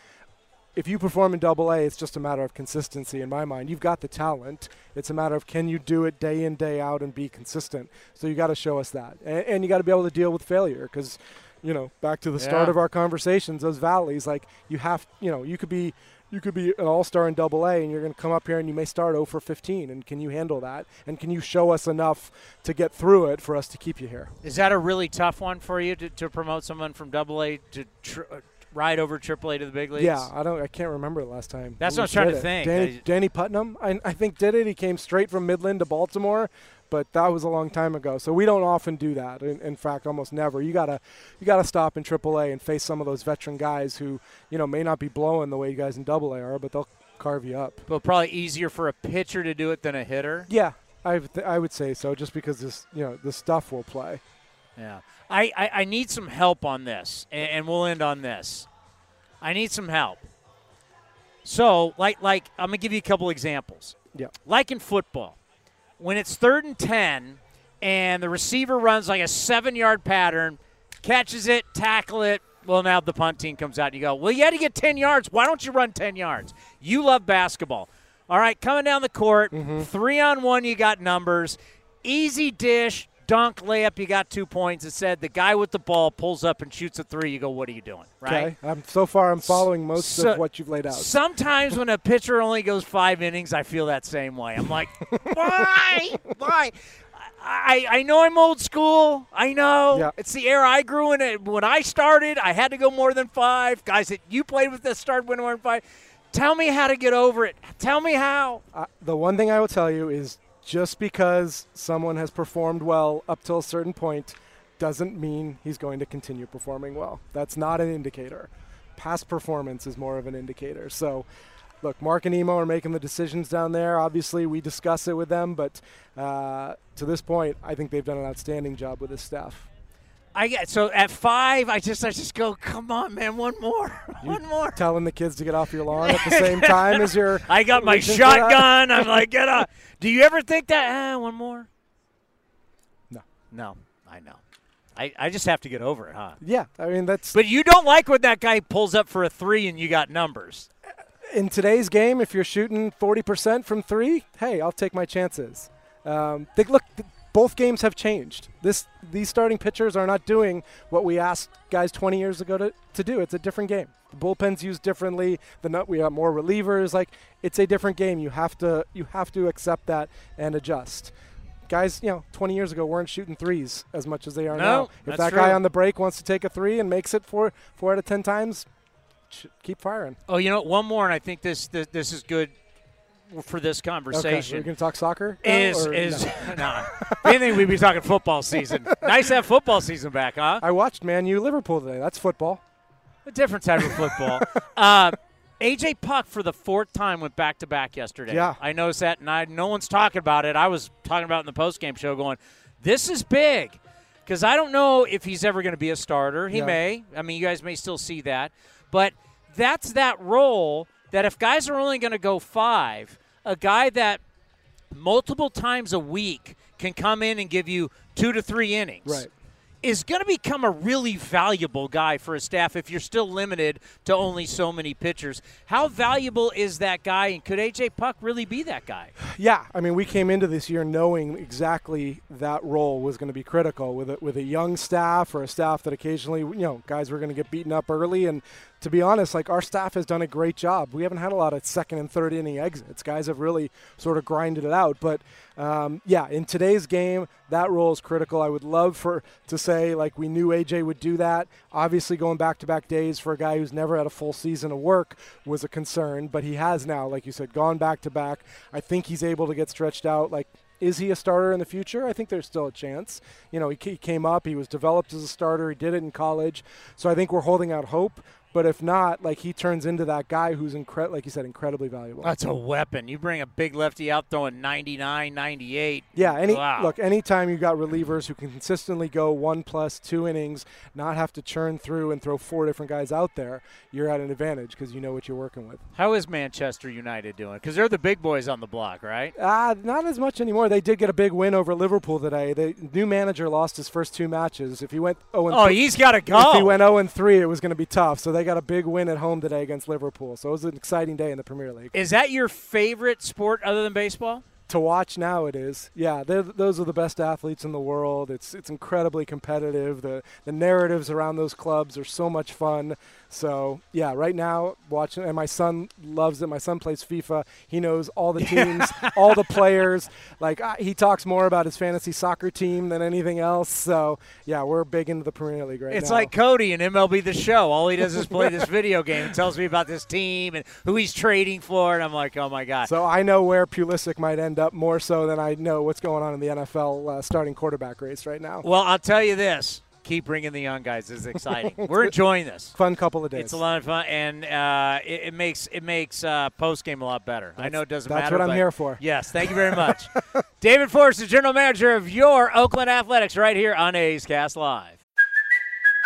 [0.76, 3.70] if you perform in Double A, it's just a matter of consistency in my mind.
[3.70, 4.70] You've got the talent.
[4.96, 7.90] It's a matter of can you do it day in day out and be consistent.
[8.14, 10.12] So you got to show us that, and, and you got to be able to
[10.12, 11.18] deal with failure because
[11.64, 12.46] you know, back to the yeah.
[12.46, 15.94] start of our conversations, those valleys, like you have, you know, you could be
[16.30, 18.60] you could be an all-star in double A and you're going to come up here
[18.60, 20.86] and you may start 0 for 15 and can you handle that?
[21.06, 22.32] And can you show us enough
[22.64, 24.30] to get through it for us to keep you here?
[24.44, 27.60] Is that a really tough one for you to, to promote someone from double A
[27.72, 28.42] to tr- uh,
[28.74, 30.04] ride over triple A to the big leagues?
[30.04, 32.42] Yeah i don't i can't remember the last time that's what I'm trying to it.
[32.42, 32.66] think.
[32.68, 34.68] Danny, danny putnam I, I think did it.
[34.68, 36.50] He came straight from midland to baltimore
[36.90, 38.18] but that was a long time ago.
[38.18, 39.42] So we don't often do that.
[39.42, 40.62] In, in, fact, almost never.
[40.62, 41.00] You gotta
[41.40, 44.20] you gotta stop in AAA and face some of those veteran guys who
[44.50, 46.88] you know may not be blowing the way you guys in AA are, but they'll
[47.18, 47.80] carve you up.
[47.88, 50.46] But probably easier for a pitcher to do it than a hitter.
[50.50, 50.74] Yeah,
[51.04, 54.22] I th- I would say so, just because this you know the stuff will play.
[54.78, 55.00] Yeah.
[55.30, 58.68] I, I, I need some help on this, and, and we'll end on this.
[59.42, 60.20] I need some help.
[61.44, 63.96] So, like, like I'm gonna give you a couple examples.
[64.16, 64.28] Yeah.
[64.46, 65.38] Like in football,
[65.98, 67.40] when it's third and ten,
[67.82, 70.58] and the receiver runs like a seven-yard pattern,
[71.02, 72.42] catches it, tackle it.
[72.66, 74.76] Well, now the punt team comes out and you go, well, you had to get
[74.76, 75.32] 10 yards.
[75.32, 76.54] Why don't you run 10 yards?
[76.82, 77.88] You love basketball.
[78.30, 79.82] All right, coming down the court, mm-hmm.
[79.84, 81.58] three on one, you got numbers.
[82.04, 84.84] Easy dish, dunk, layup, you got two points.
[84.86, 87.32] It said the guy with the ball pulls up and shoots a three.
[87.32, 88.06] You go, what are you doing?
[88.20, 88.34] Right?
[88.34, 88.56] Okay.
[88.64, 89.32] I'm so far.
[89.32, 90.94] I'm following most So- of what you've laid out.
[90.96, 94.56] Sometimes when a pitcher only goes five innings, I feel that same way.
[94.56, 94.90] I'm like,
[95.34, 96.16] why?
[96.38, 96.72] Why?
[97.40, 99.28] I, I know I'm old school.
[99.32, 99.98] I know.
[100.00, 100.12] Yeah.
[100.18, 101.22] It's the era I grew in.
[101.22, 101.42] It.
[101.44, 103.86] When I started, I had to go more than five.
[103.86, 105.84] Guys that you played with that started winning more than five.
[106.34, 107.56] Tell me how to get over it.
[107.80, 108.62] Tell me how.
[108.74, 110.38] Uh, the one thing I will tell you is
[110.68, 114.36] just because someone has performed well up till a certain point
[114.80, 117.22] doesn't mean he's going to continue performing well.
[117.32, 118.50] That's not an indicator.
[118.98, 120.90] Past performance is more of an indicator.
[120.90, 121.26] So,
[121.82, 123.98] look, Mark and Emo are making the decisions down there.
[123.98, 125.80] Obviously, we discuss it with them, but
[126.18, 129.70] uh, to this point, I think they've done an outstanding job with this staff.
[130.38, 131.68] I get so at five.
[131.68, 132.54] I just I just go.
[132.54, 133.38] Come on, man.
[133.38, 133.90] One more.
[134.22, 134.70] one more.
[134.70, 137.42] Telling the kids to get off your lawn at the same time as you're.
[137.50, 138.36] I got my reaching for that?
[138.36, 138.92] shotgun.
[138.92, 139.72] I'm like, get up.
[140.00, 141.16] Do you ever think that?
[141.16, 141.68] Ah, one more.
[143.10, 143.22] No.
[143.52, 143.78] No,
[144.08, 144.36] I know.
[144.96, 146.34] I, I just have to get over it, huh?
[146.40, 147.34] Yeah, I mean that's.
[147.34, 150.12] But you don't like when that guy pulls up for a three and you got
[150.12, 150.70] numbers.
[151.34, 155.72] in today's game, if you're shooting 40% from three, hey, I'll take my chances.
[156.06, 156.84] Um, they, look,
[157.38, 158.48] both games have changed.
[158.64, 162.74] This these starting pitchers are not doing what we asked guys 20 years ago to,
[162.94, 163.20] to do.
[163.20, 163.90] It's a different game.
[164.10, 165.40] The bullpen's used differently.
[165.62, 166.96] The nut we have more relievers.
[166.96, 167.10] Like
[167.44, 168.18] it's a different game.
[168.18, 171.12] You have to you have to accept that and adjust.
[171.70, 174.64] Guys, you know, 20 years ago weren't shooting threes as much as they are No,
[174.64, 174.90] now.
[175.06, 175.54] If that guy true.
[175.54, 178.06] on the break wants to take a three and makes it four four out of
[178.06, 178.66] 10 times,
[179.62, 180.16] keep firing.
[180.28, 182.50] Oh, you know, one more, and I think this this, this is good
[183.44, 184.58] for this Okay, conversation.
[184.58, 185.38] we're going to talk soccer.
[185.46, 186.56] now, is or is no?
[186.58, 186.86] nah.
[187.26, 188.88] Anything, we'd be talking football season.
[189.02, 190.60] nice to have football season back, huh?
[190.64, 192.00] I watched Man U Liverpool today.
[192.00, 192.62] That's football.
[193.26, 194.40] A different type of football.
[194.78, 195.12] uh,
[195.60, 198.36] AJ Puk for the fourth time went back to back yesterday.
[198.36, 198.56] Yeah.
[198.62, 200.56] I noticed that, and I no one's talking about it.
[200.56, 202.38] I was talking about it in the post game show, going,
[202.84, 203.78] "This is big,"
[204.24, 206.48] because I don't know if he's ever going to be a starter.
[206.48, 206.66] He Yeah.
[206.66, 207.04] may.
[207.16, 208.52] I mean, you guys may still see that,
[208.92, 209.14] but
[209.56, 214.22] that's that role that if guys are only going to go five, a guy that
[214.96, 219.28] multiple times a week can come in and give you two to three innings Right.
[219.84, 223.80] is going to become a really valuable guy for a staff if you're still limited
[224.06, 225.42] to only so many pitchers.
[225.68, 229.12] How valuable is that guy, and could AJ Puk really be that guy?
[229.38, 233.34] Yeah, I mean, we came into this year knowing exactly that role was going to
[233.34, 236.82] be critical with a, with a young staff or a staff that occasionally, you know,
[236.88, 238.26] guys were going to get beaten up early.
[238.26, 238.42] And
[238.82, 240.94] to be honest, like our staff has done a great job.
[240.94, 243.02] We haven't had a lot of second and third inning exits.
[243.02, 244.98] Guys have really sort of grinded it out.
[245.00, 245.22] But
[245.58, 248.42] um, yeah, in today's game, that role is critical.
[248.42, 251.48] I would love for to say like we knew AJ would do that.
[251.72, 254.72] Obviously, going back to back days for a guy who's never had a full season
[254.72, 258.10] of work was a concern, but he has now, like you said, gone back to
[258.12, 258.42] back.
[258.72, 260.32] I think he's able to get stretched out.
[260.32, 260.48] Like,
[260.80, 262.06] is he a starter in the future?
[262.06, 263.22] I think there's still a chance.
[263.52, 265.98] You know, he, he came up, he was developed as a starter, he did it
[265.98, 266.64] in college,
[266.96, 268.22] so I think we're holding out hope.
[268.54, 271.88] But if not, like he turns into that guy who's incre- like you said, incredibly
[271.88, 272.24] valuable.
[272.24, 273.08] That's a weapon.
[273.08, 276.04] You bring a big lefty out throwing 99, 98.
[276.16, 276.82] Yeah, any wow.
[276.82, 280.66] look, anytime you've got relievers who can consistently go one plus two innings,
[280.96, 283.62] not have to churn through and throw four different guys out there,
[283.92, 285.80] you're at an advantage because you know what you're working with.
[285.94, 287.56] How is Manchester United doing?
[287.56, 289.38] Because they're the big boys on the block, right?
[289.38, 290.70] Uh, not as much anymore.
[290.70, 292.54] They did get a big win over Liverpool today.
[292.54, 294.82] The new manager lost his first two matches.
[294.82, 296.52] If he went 0 Oh, he's gotta go.
[296.52, 298.20] If he went 0 and 3, it was going to be tough.
[298.20, 300.38] So they got a big win at home today against Liverpool.
[300.38, 301.90] So it was an exciting day in the Premier League.
[301.94, 304.44] Is that your favorite sport other than baseball?
[304.68, 308.30] To watch now it is yeah those are the best athletes in the world.
[308.30, 310.02] It's it's incredibly competitive.
[310.02, 312.96] The the narratives around those clubs are so much fun.
[313.30, 316.48] So yeah right now watching and my son loves it.
[316.48, 317.46] My son plays fifa.
[317.68, 320.10] He knows all the teams all the players.
[320.40, 323.70] Like uh, he talks more about his fantasy soccer team than anything else.
[323.70, 326.06] So yeah we're big into the premier league right It's now.
[326.06, 327.72] It's like Cody in MLB The Show.
[327.72, 330.66] All he does is play this video game and tells me about this team and
[330.86, 332.90] who he's trading for, and I'm like, oh my god.
[332.90, 336.24] so I know where Pulisic might end up more so than I know what's going
[336.24, 338.62] on in the NFL uh, starting quarterback race right now.
[338.64, 339.82] Well, I'll tell you this.
[340.04, 341.08] keep bringing the young guys.
[341.08, 341.74] This is exciting.
[341.90, 342.74] We're enjoying this.
[342.78, 343.42] Fun couple of days.
[343.42, 347.02] It's a lot of fun, and uh, it, it makes it makes uh, post game
[347.02, 347.54] a lot better.
[347.58, 348.38] I know it doesn't that's matter.
[348.38, 348.98] That's what I'm here for.
[349.02, 350.06] Yes, thank you very much,
[350.62, 354.97] David Forst, the general manager of your Oakland Athletics, right here on A's Cast Live.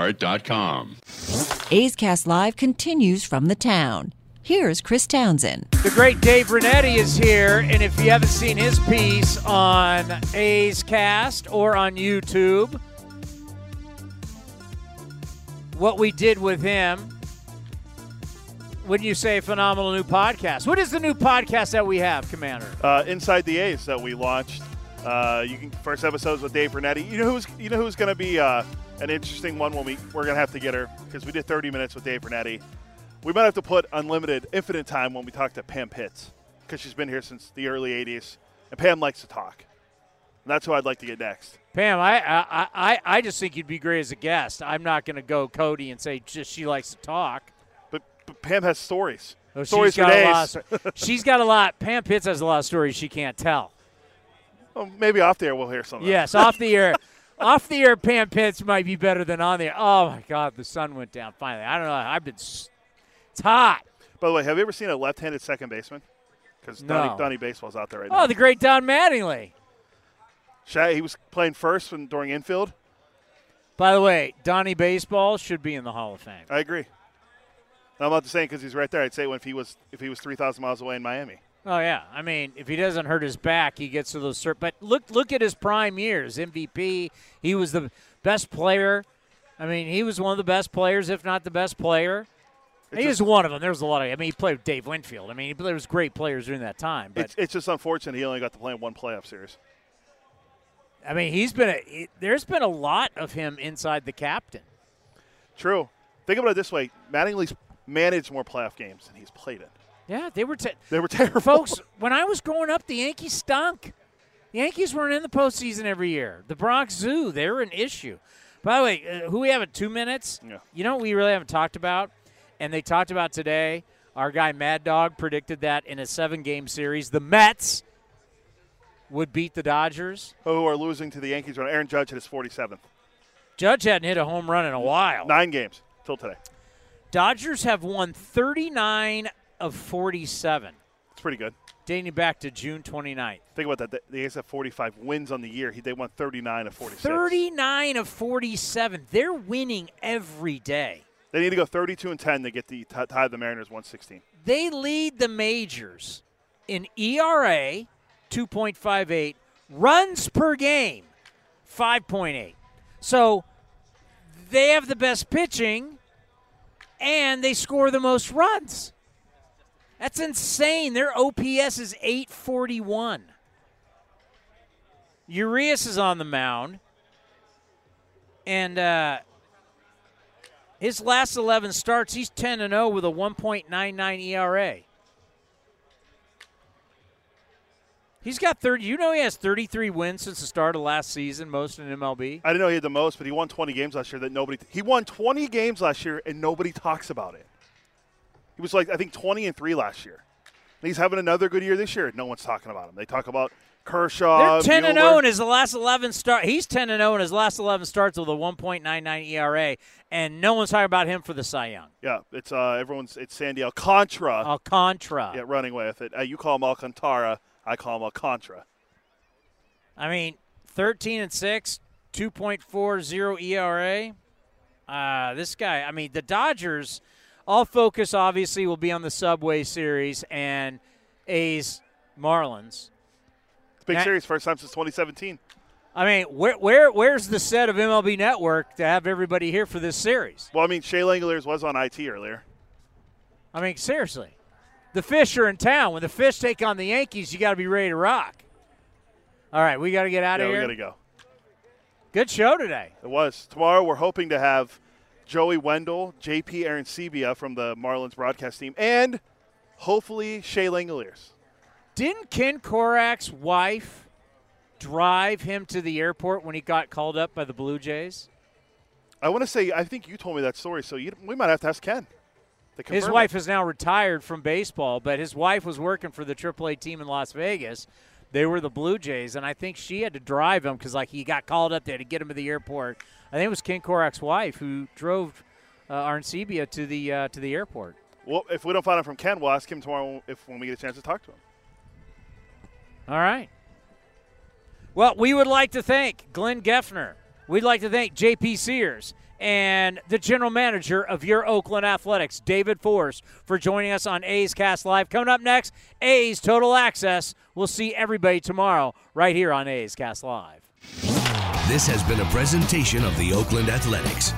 [0.00, 0.96] lastdivebar.com.
[1.70, 4.12] A's Cast Live continues from the town.
[4.42, 5.66] Here's Chris Townsend.
[5.82, 10.82] The great Dave Rinetti is here, and if you haven't seen his piece on A's
[10.82, 12.80] Cast or on YouTube,
[15.76, 17.16] what we did with him,
[18.86, 20.66] wouldn't you say phenomenal new podcast?
[20.66, 22.66] What is the new podcast that we have, Commander?
[22.82, 24.62] Uh, Inside the A's that we launched.
[25.04, 27.08] Uh, you can first episodes with Dave Bernetti.
[27.08, 28.64] You know who's you know who's going to be uh,
[29.00, 31.46] an interesting one when we we're going to have to get her because we did
[31.46, 32.62] 30 minutes with Dave Bernetti.
[33.24, 36.80] We might have to put unlimited, infinite time when we talk to Pam Pitts because
[36.80, 38.36] she's been here since the early 80s,
[38.70, 39.64] and Pam likes to talk.
[40.44, 41.58] And that's who I'd like to get next.
[41.74, 44.62] Pam, I, I, I, I just think you'd be great as a guest.
[44.62, 47.50] I'm not going to go Cody and say just she likes to talk.
[47.90, 49.36] But, but Pam has stories.
[49.54, 50.26] Oh, stories she's got days.
[50.26, 50.56] a lot.
[50.86, 51.78] Of, she's got a lot.
[51.78, 53.72] Pam Pitts has a lot of stories she can't tell.
[54.74, 56.08] Well, maybe off the air we'll hear something.
[56.08, 56.94] Yes, off the air.
[57.40, 59.74] off the air, Pam Pitts might be better than on there.
[59.76, 61.64] Oh my God, the sun went down finally.
[61.64, 61.92] I don't know.
[61.92, 62.34] I've been.
[62.34, 62.70] It's
[63.42, 63.82] hot.
[64.20, 66.02] By the way, have you ever seen a left-handed second baseman?
[66.60, 66.94] Because No.
[66.94, 68.24] Donnie, Donnie Baseball's out there right oh, now.
[68.24, 69.52] Oh, the great Don Mattingly.
[70.66, 72.72] He was playing first when, during infield.
[73.76, 76.44] By the way, Donnie Baseball should be in the Hall of Fame.
[76.50, 76.84] I agree.
[77.98, 79.02] I'm not saying because he's right there.
[79.02, 81.38] I'd say if he was if he was 3,000 miles away in Miami.
[81.66, 84.38] Oh yeah, I mean, if he doesn't hurt his back, he gets to those.
[84.38, 86.38] Cert- but look, look at his prime years.
[86.38, 87.10] MVP.
[87.42, 87.90] He was the
[88.22, 89.04] best player.
[89.58, 92.26] I mean, he was one of the best players, if not the best player.
[92.90, 93.60] It's he was just- one of them.
[93.60, 94.10] There was a lot of.
[94.10, 95.30] I mean, he played with Dave Winfield.
[95.30, 97.12] I mean, there was great players during that time.
[97.14, 99.58] But It's, it's just unfortunate he only got to play in one playoff series.
[101.06, 101.68] I mean, he's been.
[101.68, 104.62] A, he- there's been a lot of him inside the captain.
[105.58, 105.88] True.
[106.26, 107.54] Think about it this way: Mattingly's
[107.86, 109.66] managed more playoff games than he's played in.
[110.10, 110.56] Yeah, they were.
[110.56, 111.80] Te- They were terrible, folks.
[112.00, 113.92] When I was growing up, the Yankees stunk.
[114.52, 116.42] The Yankees weren't in the postseason every year.
[116.48, 118.18] The Bronx Zoo, they were an issue.
[118.64, 120.40] By the way, uh, who we have in two minutes?
[120.46, 120.58] Yeah.
[120.74, 122.10] You know what we really haven't talked about,
[122.58, 123.84] and they talked about today.
[124.16, 127.84] Our guy Mad Dog predicted that in a seven-game series, the Mets
[129.08, 130.34] would beat the Dodgers.
[130.42, 131.56] Who are losing to the Yankees?
[131.56, 132.78] When Aaron Judge hit his 47th.
[133.56, 135.26] Judge hadn't hit a home run in a while.
[135.26, 136.34] Nine games till today.
[137.12, 139.28] Dodgers have won 39
[139.60, 140.74] of 47,
[141.12, 141.54] It's pretty good.
[141.86, 143.40] dating back to June 29th.
[143.54, 143.90] Think about that.
[143.90, 145.70] The- The A's have 45 wins on the year.
[145.72, 147.02] They won 39 of 46.
[147.02, 149.06] 39 of 47.
[149.10, 151.04] They're winning every day.
[151.32, 154.22] They need to go 32 and 10 to get the tie the Mariners 116.
[154.44, 156.22] They lead the majors
[156.66, 157.86] in ERA
[158.30, 159.34] 2.58,
[159.68, 161.04] runs per game
[161.66, 162.54] 5.8.
[163.00, 163.44] So
[164.50, 165.98] they have the best pitching
[167.00, 168.92] and they score the most runs.
[170.00, 170.94] That's insane.
[170.94, 173.24] Their OPS is 841.
[175.28, 176.80] Urias is on the mound.
[178.46, 179.18] And uh,
[180.78, 184.78] his last 11 starts, he's 10 and 0 with a 1.99 ERA.
[188.22, 188.82] He's got 30.
[188.82, 192.40] You know he has 33 wins since the start of last season, most in MLB.
[192.42, 194.32] I didn't know he had the most, but he won 20 games last year that
[194.32, 194.58] nobody.
[194.70, 197.46] He won 20 games last year and nobody talks about it.
[198.60, 200.22] He was like I think 20 and three last year.
[200.82, 202.12] And he's having another good year this year.
[202.14, 202.94] No one's talking about him.
[202.94, 203.52] They talk about
[203.86, 204.60] Kershaw.
[204.60, 205.12] They're 10 and Buehler.
[205.12, 206.44] 0 in his last 11 start.
[206.44, 209.78] He's 10 and 0 in his last 11 starts with a 1.99 ERA,
[210.10, 211.88] and no one's talking about him for the Cy Young.
[212.02, 213.16] Yeah, it's uh, everyone's.
[213.16, 214.44] It's Sandy Alcantara.
[214.44, 215.32] Alcantara.
[215.34, 216.12] Yeah, running with it.
[216.14, 217.40] Uh, you call him Alcantara.
[217.64, 218.66] I call him Alcantara.
[219.96, 220.34] I mean,
[220.66, 221.80] 13 and 6,
[222.12, 224.14] 2.40 ERA.
[224.86, 227.00] Uh, this guy, I mean, the Dodgers,
[227.50, 230.78] all focus obviously will be on the Subway Series and
[231.26, 231.80] A's
[232.18, 232.90] Marlins.
[233.74, 235.40] It's big Now- series, first time since 2017.
[235.92, 239.80] I mean, where where where's the set of MLB Network to have everybody here for
[239.80, 240.48] this series?
[240.54, 242.44] Well, I mean, Shea Langeliers was on IT earlier.
[243.52, 244.36] I mean, seriously,
[244.92, 245.92] the Fish are in town.
[245.92, 248.36] When the Fish take on the Yankees, you got to be ready to rock.
[249.52, 250.94] All right, we got to get out yeah, of we gotta go.
[252.12, 252.92] Good show today.
[253.02, 253.82] It was tomorrow.
[253.82, 254.78] We're hoping to have
[255.30, 259.20] Joey Wendle, JP Arencibia from the Marlins broadcast team, and
[259.76, 261.28] hopefully Shea Langeliers.
[261.94, 264.08] Didn't Ken Korach's wife
[264.80, 268.28] drive him to the airport when he got called up by the Blue Jays?
[269.22, 271.48] I want to say, I think you told me that story, so you, we might
[271.48, 272.08] have to ask Ken.
[272.84, 273.38] to His wife it.
[273.38, 277.06] is now retired from baseball, but his wife was working for the AAA team in
[277.06, 277.86] Las Vegas.
[278.32, 281.10] They were the Blue Jays, and I think she had to drive him because, like,
[281.10, 282.98] he got called up there to get him to the airport.
[283.32, 285.42] I think it was Ken Korach's wife who drove
[285.88, 287.96] uh, Arencibia to the uh, to the airport.
[288.26, 290.66] Well, if we don't find out from Ken, we'll ask him tomorrow if when we
[290.68, 291.38] get a chance to talk to him.
[293.08, 293.48] All right.
[294.94, 297.14] Well, we would like to thank Glenn Geffner.
[297.48, 302.80] We'd like to thank JP Sears and the general manager of your Oakland Athletics, David
[302.80, 305.08] Forst, for joining us on A's Cast Live.
[305.08, 305.72] Coming up next,
[306.02, 307.34] A's Total Access.
[307.54, 310.60] We'll see everybody tomorrow right here on A's Cast Live.
[311.66, 314.32] This has been a presentation of the Oakland Athletics.